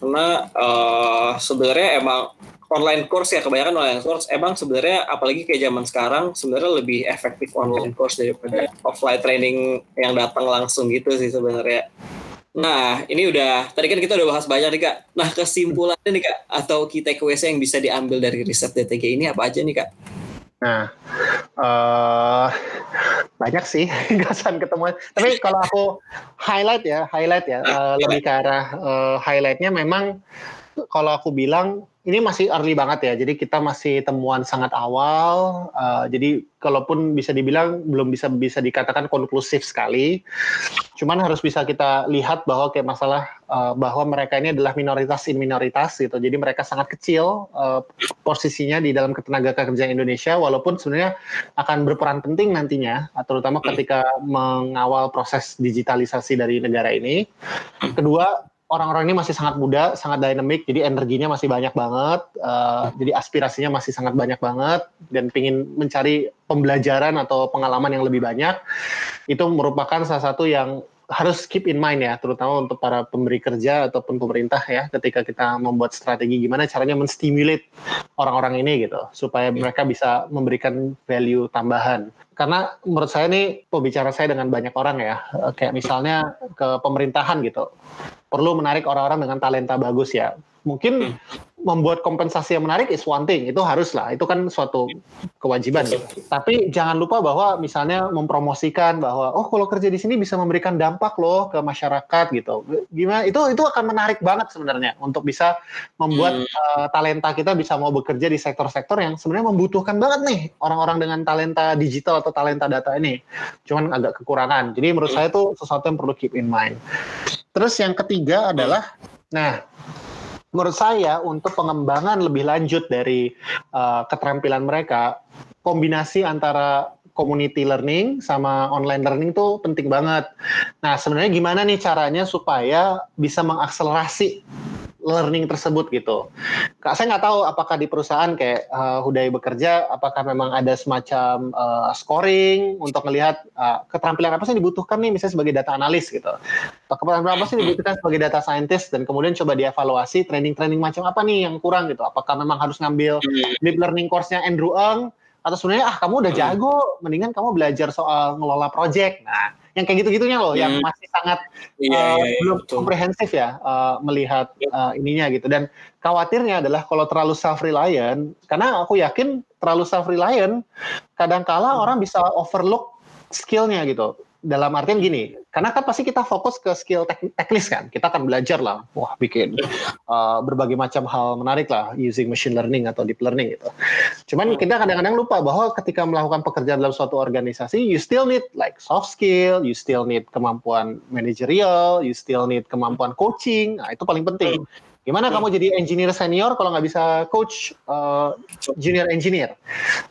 [0.03, 2.35] karena uh, sebenarnya emang
[2.67, 7.55] online course ya kebanyakan online course emang sebenarnya apalagi kayak zaman sekarang sebenarnya lebih efektif
[7.55, 11.87] online course daripada offline training yang datang langsung gitu sih sebenarnya.
[12.57, 14.97] Nah, ini udah tadi kan kita udah bahas banyak nih Kak.
[15.13, 19.45] Nah, kesimpulannya nih Kak atau key takeaways yang bisa diambil dari riset DTG ini apa
[19.45, 19.89] aja nih Kak?
[20.57, 20.89] Nah,
[21.61, 22.49] uh,
[23.37, 23.85] banyak sih
[24.25, 24.97] gasan ketemuan.
[25.13, 25.83] Tapi kalau aku
[26.41, 30.21] highlight ya, highlight ya, uh, lebih ke arah uh, highlightnya memang
[30.89, 33.15] kalau aku bilang ini masih early banget ya.
[33.19, 35.67] Jadi kita masih temuan sangat awal.
[35.75, 40.23] Uh, jadi kalaupun bisa dibilang belum bisa bisa dikatakan konklusif sekali.
[40.95, 45.43] Cuman harus bisa kita lihat bahwa kayak masalah uh, bahwa mereka ini adalah minoritas in
[45.43, 46.23] minoritas gitu.
[46.23, 47.83] Jadi mereka sangat kecil uh,
[48.23, 51.19] posisinya di dalam ketenaga kerjaan Indonesia walaupun sebenarnya
[51.59, 57.27] akan berperan penting nantinya terutama ketika mengawal proses digitalisasi dari negara ini.
[57.83, 63.15] Kedua orang-orang ini masih sangat muda, sangat dynamic, jadi energinya masih banyak banget, uh, jadi
[63.15, 64.83] aspirasinya masih sangat banyak banget,
[65.15, 68.59] dan ingin mencari pembelajaran atau pengalaman yang lebih banyak,
[69.31, 73.87] itu merupakan salah satu yang harus keep in mind ya, terutama untuk para pemberi kerja
[73.87, 77.71] ataupun pemerintah ya, ketika kita membuat strategi gimana caranya menstimulate
[78.19, 82.11] orang-orang ini gitu, supaya mereka bisa memberikan value tambahan.
[82.35, 85.23] Karena menurut saya ini pembicara saya dengan banyak orang ya,
[85.55, 87.71] kayak misalnya ke pemerintahan gitu,
[88.27, 90.35] perlu menarik orang-orang dengan talenta bagus ya.
[90.67, 91.15] Mungkin
[91.67, 94.87] membuat kompensasi yang menarik is one thing, itu harus lah, itu kan suatu
[95.43, 95.83] kewajiban.
[96.31, 101.19] Tapi jangan lupa bahwa misalnya mempromosikan bahwa oh kalau kerja di sini bisa memberikan dampak
[101.19, 102.63] loh ke masyarakat gitu.
[102.95, 103.27] Gimana?
[103.27, 105.59] Itu itu akan menarik banget sebenarnya untuk bisa
[105.99, 106.47] membuat hmm.
[106.47, 111.27] uh, talenta kita bisa mau bekerja di sektor-sektor yang sebenarnya membutuhkan banget nih orang-orang dengan
[111.27, 113.19] talenta digital atau talenta data ini.
[113.67, 114.71] Cuman agak kekurangan.
[114.79, 115.19] Jadi menurut hmm.
[115.19, 116.79] saya itu sesuatu yang perlu keep in mind.
[117.51, 118.95] Terus yang ketiga adalah
[119.35, 119.67] nah
[120.57, 123.29] menurut saya untuk pengembangan lebih lanjut dari
[123.77, 125.21] uh, keterampilan mereka
[125.61, 130.25] kombinasi antara community learning sama online learning tuh penting banget.
[130.81, 134.41] Nah, sebenarnya gimana nih caranya supaya bisa mengakselerasi
[135.07, 136.27] learning tersebut gitu.
[136.83, 141.55] Kak, saya nggak tahu apakah di perusahaan kayak uh, Hudai bekerja, apakah memang ada semacam
[141.55, 146.11] uh, scoring untuk melihat uh, keterampilan apa sih yang dibutuhkan nih, misalnya sebagai data analis
[146.11, 146.35] gitu.
[146.91, 151.07] Atau keterampilan apa sih yang dibutuhkan sebagai data scientist dan kemudian coba dievaluasi training-training macam
[151.07, 152.03] apa nih yang kurang gitu.
[152.03, 153.63] Apakah memang harus ngambil hmm.
[153.63, 155.15] deep learning course-nya Andrew Ng
[155.47, 156.43] atau sebenarnya ah kamu udah hmm.
[156.43, 156.75] jago,
[157.07, 159.23] mendingan kamu belajar soal ngelola project.
[159.23, 160.63] Nah, yang kayak gitu-gitunya loh, hmm.
[160.67, 161.39] yang masih sangat
[161.79, 162.75] iya, uh, iya, belum betul.
[162.83, 165.47] komprehensif ya uh, melihat uh, ininya gitu.
[165.47, 165.71] Dan
[166.03, 170.67] khawatirnya adalah kalau terlalu self reliant, karena aku yakin terlalu self reliant,
[171.15, 171.83] kadangkala hmm.
[171.87, 172.99] orang bisa overlook
[173.31, 177.89] skillnya gitu dalam artian gini, karena kan pasti kita fokus ke skill tek teknis kan,
[177.89, 179.57] kita akan belajar lah, wah bikin
[180.09, 183.69] uh, berbagai macam hal menarik lah using machine learning atau deep learning gitu.
[184.33, 188.77] Cuman kita kadang-kadang lupa bahwa ketika melakukan pekerjaan dalam suatu organisasi, you still need like
[188.83, 194.25] soft skill, you still need kemampuan manajerial, you still need kemampuan coaching, nah itu paling
[194.25, 194.67] penting.
[195.07, 198.35] Gimana kamu jadi engineer senior kalau nggak bisa coach uh,
[198.75, 199.55] junior engineer?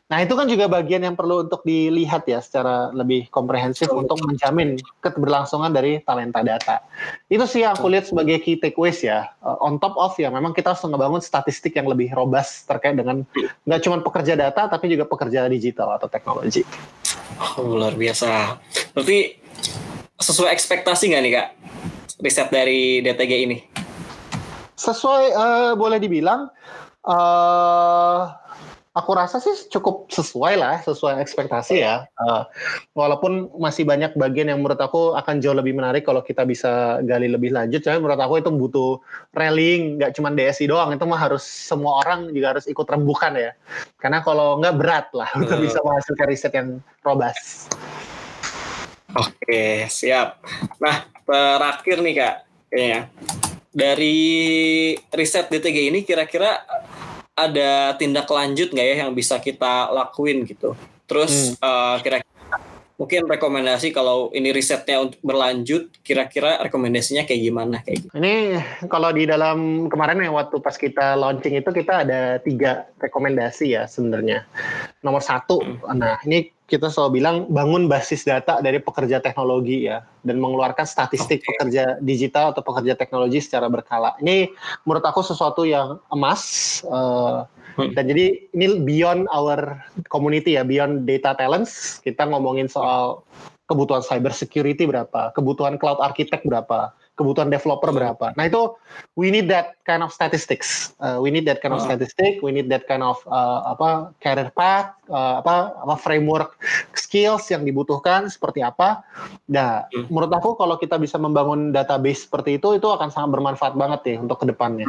[0.07, 4.79] Nah itu kan juga bagian yang perlu untuk dilihat ya secara lebih komprehensif untuk menjamin
[5.03, 6.79] keberlangsungan dari talenta data.
[7.27, 9.35] Itu sih yang aku lihat sebagai key takeaways ya.
[9.43, 13.27] Uh, on top of ya memang kita harus ngebangun statistik yang lebih robust terkait dengan
[13.67, 16.63] nggak cuma pekerja data tapi juga pekerja digital atau teknologi.
[17.59, 18.63] Oh, luar biasa.
[18.95, 19.43] Berarti
[20.23, 21.47] sesuai ekspektasi nggak nih kak
[22.23, 23.74] riset dari DTG ini?
[24.75, 26.51] Sesuai uh, boleh dibilang
[27.07, 28.21] uh,
[28.95, 32.07] aku rasa sih cukup sesuai lah, sesuai ekspektasi ya.
[32.15, 32.47] Uh,
[32.95, 37.27] walaupun masih banyak bagian yang menurut aku akan jauh lebih menarik kalau kita bisa gali
[37.27, 37.83] lebih lanjut.
[37.83, 38.91] Tapi menurut aku itu butuh
[39.35, 40.95] railing, nggak cuma DSI doang.
[40.95, 43.51] Itu mah harus semua orang juga harus ikut rembukan ya.
[43.99, 47.75] Karena kalau nggak berat lah untuk bisa menghasilkan riset yang robust.
[49.15, 50.43] Oke, siap.
[50.83, 52.35] Nah, terakhir nih kak,
[52.67, 53.01] kayaknya
[53.75, 56.63] dari riset DTG ini kira-kira
[57.35, 60.79] ada tindak lanjut nggak ya yang bisa kita lakuin gitu?
[61.03, 61.59] Terus hmm.
[61.59, 62.33] uh, kira-kira
[62.95, 68.13] mungkin rekomendasi kalau ini risetnya untuk berlanjut kira-kira rekomendasinya kayak gimana kayak gitu.
[68.15, 68.35] Ini
[68.87, 73.83] kalau di dalam kemarin yang waktu pas kita launching itu kita ada tiga rekomendasi ya
[73.91, 74.47] sebenarnya.
[75.03, 75.91] Nomor satu, hmm.
[75.99, 81.45] nah ini kita selalu bilang bangun basis data dari pekerja teknologi ya dan mengeluarkan statistik
[81.45, 81.49] okay.
[81.53, 84.17] pekerja digital atau pekerja teknologi secara berkala.
[84.17, 84.49] Ini
[84.81, 87.45] menurut aku sesuatu yang emas uh,
[87.77, 87.93] hmm.
[87.93, 89.77] dan jadi ini beyond our
[90.09, 92.01] community ya, beyond data talents.
[92.01, 93.21] Kita ngomongin soal
[93.69, 98.35] kebutuhan cyber security berapa, kebutuhan cloud architect berapa, kebutuhan developer berapa.
[98.35, 98.75] Nah itu
[99.15, 100.93] we need that kind of statistics.
[100.99, 101.87] Uh, we need that kind of uh.
[101.87, 102.43] statistic.
[102.43, 106.59] We need that kind of uh, apa career path, uh, apa apa framework
[106.93, 109.01] skills yang dibutuhkan seperti apa.
[109.47, 110.11] Nah, hmm.
[110.11, 114.15] menurut aku kalau kita bisa membangun database seperti itu, itu akan sangat bermanfaat banget ya
[114.19, 114.87] untuk ke depannya.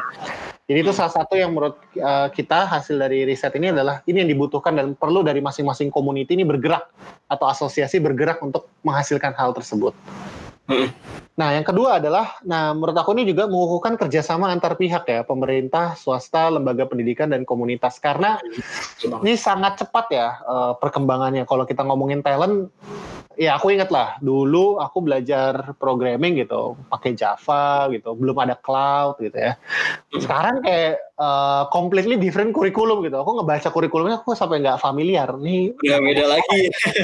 [0.67, 4.31] Jadi itu salah satu yang menurut uh, kita hasil dari riset ini adalah ini yang
[4.35, 6.91] dibutuhkan dan perlu dari masing-masing community ini bergerak
[7.31, 9.95] atau asosiasi bergerak untuk menghasilkan hal tersebut.
[11.37, 15.93] Nah, yang kedua adalah, nah menurut aku ini juga mengukuhkan kerjasama antar pihak ya, pemerintah,
[15.93, 18.01] swasta, lembaga pendidikan dan komunitas.
[18.01, 18.41] Karena
[19.21, 21.45] ini sangat cepat ya uh, perkembangannya.
[21.45, 22.73] Kalau kita ngomongin talent,
[23.37, 29.21] ya aku inget lah dulu aku belajar programming gitu pakai Java gitu belum ada cloud
[29.21, 29.61] gitu ya
[30.17, 33.17] sekarang kayak uh, completely different kurikulum gitu.
[33.21, 35.29] Aku ngebaca kurikulumnya aku sampai nggak familiar.
[35.37, 36.61] Nih udah beda lagi.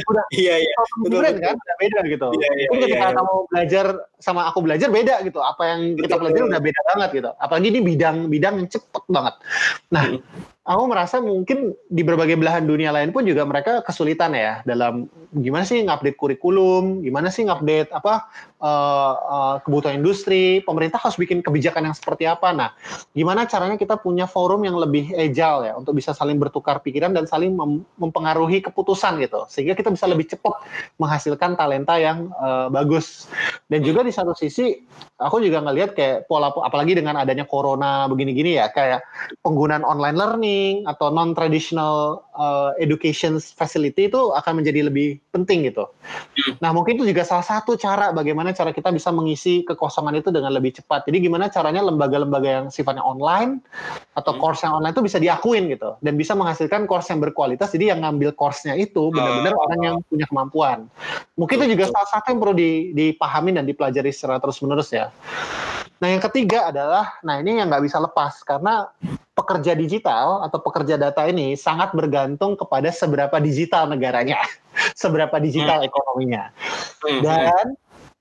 [0.08, 0.74] udah iya iya.
[1.02, 1.40] betul, betul.
[1.40, 1.56] kan?
[1.56, 2.28] udah beda gitu.
[2.36, 3.86] Iya, iya, ketika iya, kamu belajar
[4.20, 5.40] sama aku belajar beda gitu.
[5.40, 7.30] Apa yang kita pelajari udah beda banget gitu.
[7.40, 9.34] Apalagi ini bidang bidang yang cepet banget.
[9.90, 10.20] Nah hmm.
[10.62, 15.64] aku merasa mungkin di berbagai belahan dunia lain pun juga mereka kesulitan ya dalam gimana
[15.64, 18.28] sih ngupdate kurikulum, gimana sih ngupdate apa
[18.62, 22.54] uh, uh, kebutuhan industri, pemerintah harus bikin kebijakan yang seperti apa.
[22.54, 22.70] Nah,
[23.12, 27.26] gimana caranya kita punya forum yang lebih agile ya untuk bisa saling bertukar pikiran dan
[27.26, 30.54] saling mem mempengaruhi keputusan gitu, sehingga kita bisa lebih cepat
[31.02, 33.26] menghasilkan talenta yang uh, bagus.
[33.66, 34.78] Dan juga di satu sisi
[35.18, 39.02] aku juga ngelihat kayak pola apalagi dengan adanya corona begini-gini ya kayak
[39.42, 45.88] penggunaan online learning atau non traditional uh, education facility itu akan menjadi lebih penting gitu.
[46.60, 50.52] Nah, mungkin itu juga salah satu cara bagaimana cara kita bisa mengisi kekosongan itu dengan
[50.52, 51.08] lebih cepat.
[51.08, 53.60] Jadi gimana caranya lembaga-lembaga yang sifatnya online
[54.14, 54.40] atau hmm.
[54.40, 57.72] course yang online itu bisa diakuin gitu dan bisa menghasilkan course yang berkualitas.
[57.72, 60.78] Jadi yang ngambil course-nya itu benar-benar uh, orang yang punya kemampuan.
[61.36, 62.54] Mungkin itu juga salah satu yang perlu
[62.92, 65.08] dipahami dan dipelajari secara terus-menerus ya.
[66.02, 68.90] Nah yang ketiga adalah, nah ini yang nggak bisa lepas karena
[69.38, 74.42] pekerja digital atau pekerja data ini sangat bergantung kepada seberapa digital negaranya,
[75.02, 75.88] seberapa digital hmm.
[75.88, 76.44] ekonominya.
[77.06, 77.20] Hmm.
[77.22, 77.64] Dan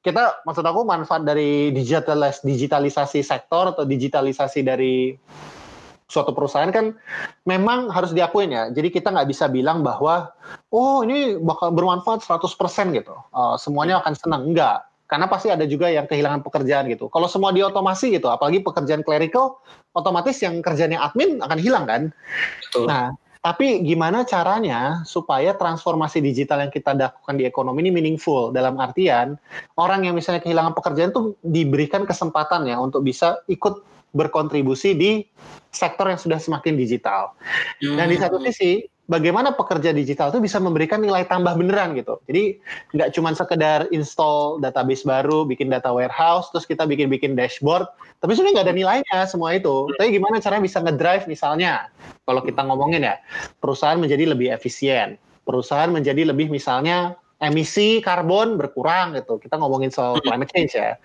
[0.02, 5.14] kita maksud aku manfaat dari digitalis digitalisasi sektor atau digitalisasi dari
[6.12, 6.91] suatu perusahaan kan
[7.47, 8.68] memang harus diakuin ya.
[8.68, 10.36] Jadi kita nggak bisa bilang bahwa
[10.74, 13.16] oh ini bakal bermanfaat 100% gitu.
[13.32, 14.43] Uh, semuanya akan senang.
[14.52, 14.84] Enggak.
[15.08, 17.12] Karena pasti ada juga yang kehilangan pekerjaan gitu.
[17.12, 19.60] Kalau semua diotomasi gitu, apalagi pekerjaan clerical,
[19.91, 22.02] otomatis yang kerjanya admin akan hilang kan.
[22.64, 22.88] Betul.
[22.88, 23.12] Nah,
[23.42, 29.34] tapi gimana caranya supaya transformasi digital yang kita lakukan di ekonomi ini meaningful dalam artian
[29.82, 33.82] orang yang misalnya kehilangan pekerjaan itu diberikan kesempatan ya untuk bisa ikut
[34.12, 35.26] berkontribusi di
[35.72, 37.32] sektor yang sudah semakin digital.
[37.80, 38.46] Dan di satu hmm.
[38.52, 42.24] sisi, bagaimana pekerja digital itu bisa memberikan nilai tambah beneran gitu.
[42.32, 42.64] Jadi
[42.95, 47.91] nggak cuma sekedar install database baru, bikin data warehouse, terus kita bikin-bikin dashboard,
[48.24, 49.91] tapi sebenarnya nggak ada nilainya semua itu.
[49.99, 51.91] Tapi gimana caranya bisa ngedrive misalnya,
[52.24, 53.20] kalau kita ngomongin ya,
[53.59, 59.41] perusahaan menjadi lebih efisien, perusahaan menjadi lebih misalnya emisi karbon berkurang gitu.
[59.41, 60.95] Kita ngomongin soal climate change ya.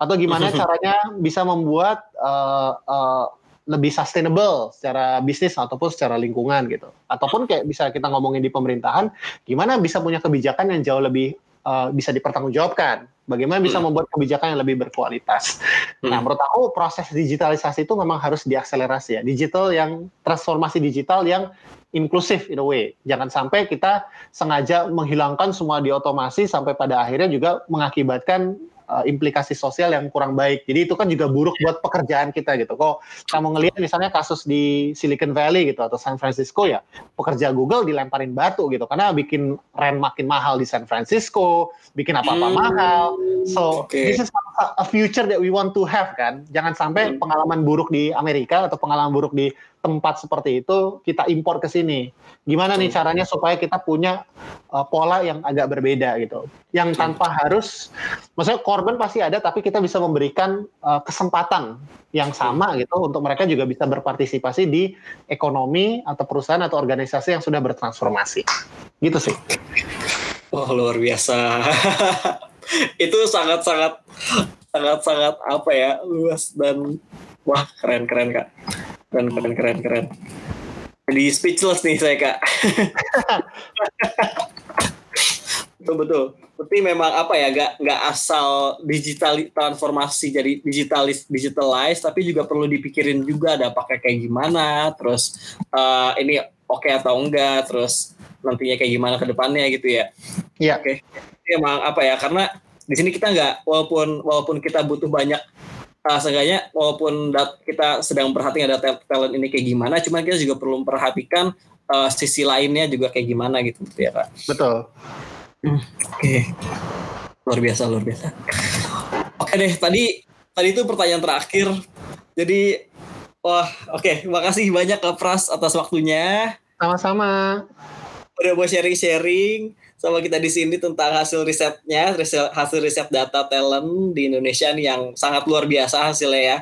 [0.00, 3.26] Atau gimana caranya bisa membuat uh, uh,
[3.62, 6.90] lebih sustainable secara bisnis ataupun secara lingkungan gitu.
[7.06, 9.10] Ataupun kayak bisa kita ngomongin di pemerintahan,
[9.46, 13.06] gimana bisa punya kebijakan yang jauh lebih uh, bisa dipertanggungjawabkan.
[13.22, 13.86] Bagaimana bisa hmm.
[13.86, 15.62] membuat kebijakan yang lebih berkualitas.
[16.02, 16.10] Hmm.
[16.10, 19.22] Nah, menurut aku proses digitalisasi itu memang harus diakselerasi ya.
[19.22, 21.54] Digital yang transformasi digital yang
[21.94, 22.98] inklusif in a way.
[23.06, 28.58] Jangan sampai kita sengaja menghilangkan semua di otomasi sampai pada akhirnya juga mengakibatkan
[28.92, 30.68] uh, implikasi sosial yang kurang baik.
[30.68, 32.76] Jadi itu kan juga buruk buat pekerjaan kita gitu.
[32.76, 33.00] Kok
[33.32, 36.84] kamu ngelihat misalnya kasus di Silicon Valley gitu atau San Francisco ya,
[37.16, 42.48] pekerja Google dilemparin batu gitu karena bikin rent makin mahal di San Francisco, bikin apa-apa
[42.52, 42.56] hmm.
[42.56, 43.04] mahal.
[43.48, 44.12] So okay.
[44.12, 44.28] this is
[44.76, 46.44] a future that we want to have kan.
[46.52, 47.18] Jangan sampai hmm.
[47.18, 49.48] pengalaman buruk di Amerika atau pengalaman buruk di
[49.82, 52.14] tempat seperti itu kita impor ke sini.
[52.46, 54.22] Gimana nih caranya supaya kita punya
[54.70, 56.46] uh, pola yang agak berbeda gitu.
[56.70, 57.90] Yang tanpa harus
[58.38, 61.82] maksudnya korban pasti ada tapi kita bisa memberikan uh, kesempatan
[62.14, 64.94] yang sama gitu untuk mereka juga bisa berpartisipasi di
[65.26, 68.46] ekonomi atau perusahaan atau organisasi yang sudah bertransformasi.
[69.02, 69.36] Gitu sih.
[70.54, 71.36] Wah, oh, luar biasa.
[73.04, 73.98] itu sangat-sangat
[74.72, 76.96] sangat-sangat apa ya luas dan
[77.44, 78.48] wah keren keren kak
[79.12, 80.06] keren keren keren keren.
[81.12, 82.36] Jadi speechless nih saya kak.
[85.82, 86.24] Betul betul.
[86.62, 92.70] Tapi memang apa ya gak nggak asal digital transformasi jadi digitalis digitalize tapi juga perlu
[92.70, 96.38] dipikirin juga ada pakai kayak gimana terus uh, ini
[96.70, 98.14] oke okay atau enggak terus
[98.46, 100.14] nantinya kayak gimana ke depannya gitu ya.
[100.62, 100.78] Iya.
[100.78, 101.02] Oke.
[101.02, 101.58] Okay.
[101.58, 102.46] emang apa ya karena
[102.86, 105.42] di sini kita nggak walaupun walaupun kita butuh banyak
[106.06, 110.58] uh, seenggaknya walaupun dat, kita sedang perhatikan data talent ini kayak gimana, cuma kita juga
[110.58, 111.54] perlu memperhatikan
[111.90, 114.28] uh, sisi lainnya juga kayak gimana gitu, gitu ya kak.
[114.46, 114.74] Betul.
[115.62, 116.40] Hmm, Oke, okay.
[117.46, 118.26] luar biasa luar biasa.
[119.38, 120.02] Oke okay deh, tadi
[120.50, 121.68] tadi itu pertanyaan terakhir.
[122.34, 122.90] Jadi,
[123.44, 126.58] wah oke, okay, makasih banyak kak Pras atas waktunya.
[126.82, 127.62] Sama-sama.
[128.40, 132.16] Udah mau sharing-sharing sama kita di sini tentang hasil risetnya,
[132.56, 136.58] hasil riset data talent di Indonesia nih yang sangat luar biasa hasilnya ya.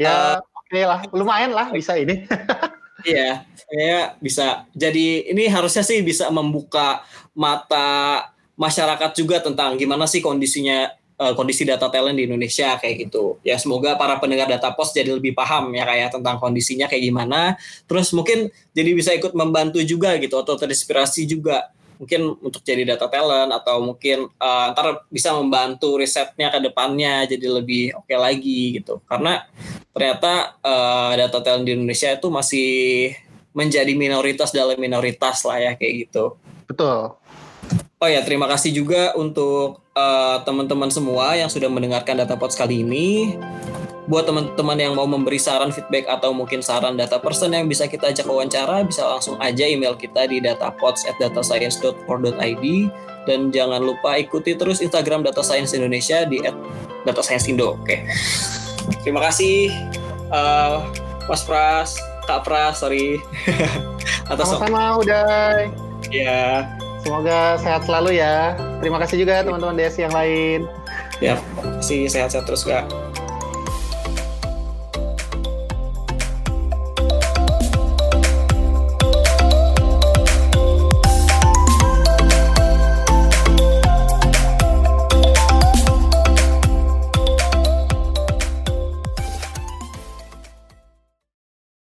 [0.00, 2.24] Ya, uh, oke okay lah, lumayan lah bisa ini.
[3.10, 4.66] iya, saya bisa.
[4.74, 7.04] Jadi ini harusnya sih bisa membuka
[7.36, 10.90] mata masyarakat juga tentang gimana sih kondisinya
[11.22, 13.38] uh, kondisi data talent di Indonesia kayak gitu.
[13.46, 17.54] Ya semoga para pendengar data pos jadi lebih paham ya kayak tentang kondisinya kayak gimana.
[17.86, 21.70] Terus mungkin jadi bisa ikut membantu juga gitu atau terinspirasi juga
[22.02, 27.62] mungkin untuk jadi data talent atau mungkin uh, ntar bisa membantu risetnya ke depannya jadi
[27.62, 29.46] lebih oke okay lagi gitu karena
[29.94, 32.70] ternyata uh, data talent di Indonesia itu masih
[33.54, 36.34] menjadi minoritas dalam minoritas lah ya kayak gitu
[36.66, 37.14] betul
[38.02, 42.82] oh ya terima kasih juga untuk uh, teman-teman semua yang sudah mendengarkan data pods kali
[42.82, 43.38] ini
[44.10, 48.10] buat teman-teman yang mau memberi saran feedback atau mungkin saran data person yang bisa kita
[48.10, 52.66] ajak wawancara bisa langsung aja email kita di datapods@datascience.or.id
[53.22, 56.42] dan jangan lupa ikuti terus Instagram Data Science Indonesia di
[57.06, 57.78] @datascienceindo.
[57.78, 58.02] Oke.
[59.06, 59.70] Terima kasih
[60.34, 60.82] uh,
[61.30, 61.94] Mas Pras,
[62.26, 63.22] Kak Pras, sorry.
[64.34, 65.70] Atas sama-sama udah.
[66.10, 66.66] Ya.
[67.02, 68.54] Semoga sehat selalu ya.
[68.78, 70.70] Terima kasih juga teman-teman DS yang lain.
[71.18, 71.38] Ya,
[71.82, 72.86] sih sehat-sehat terus Kak.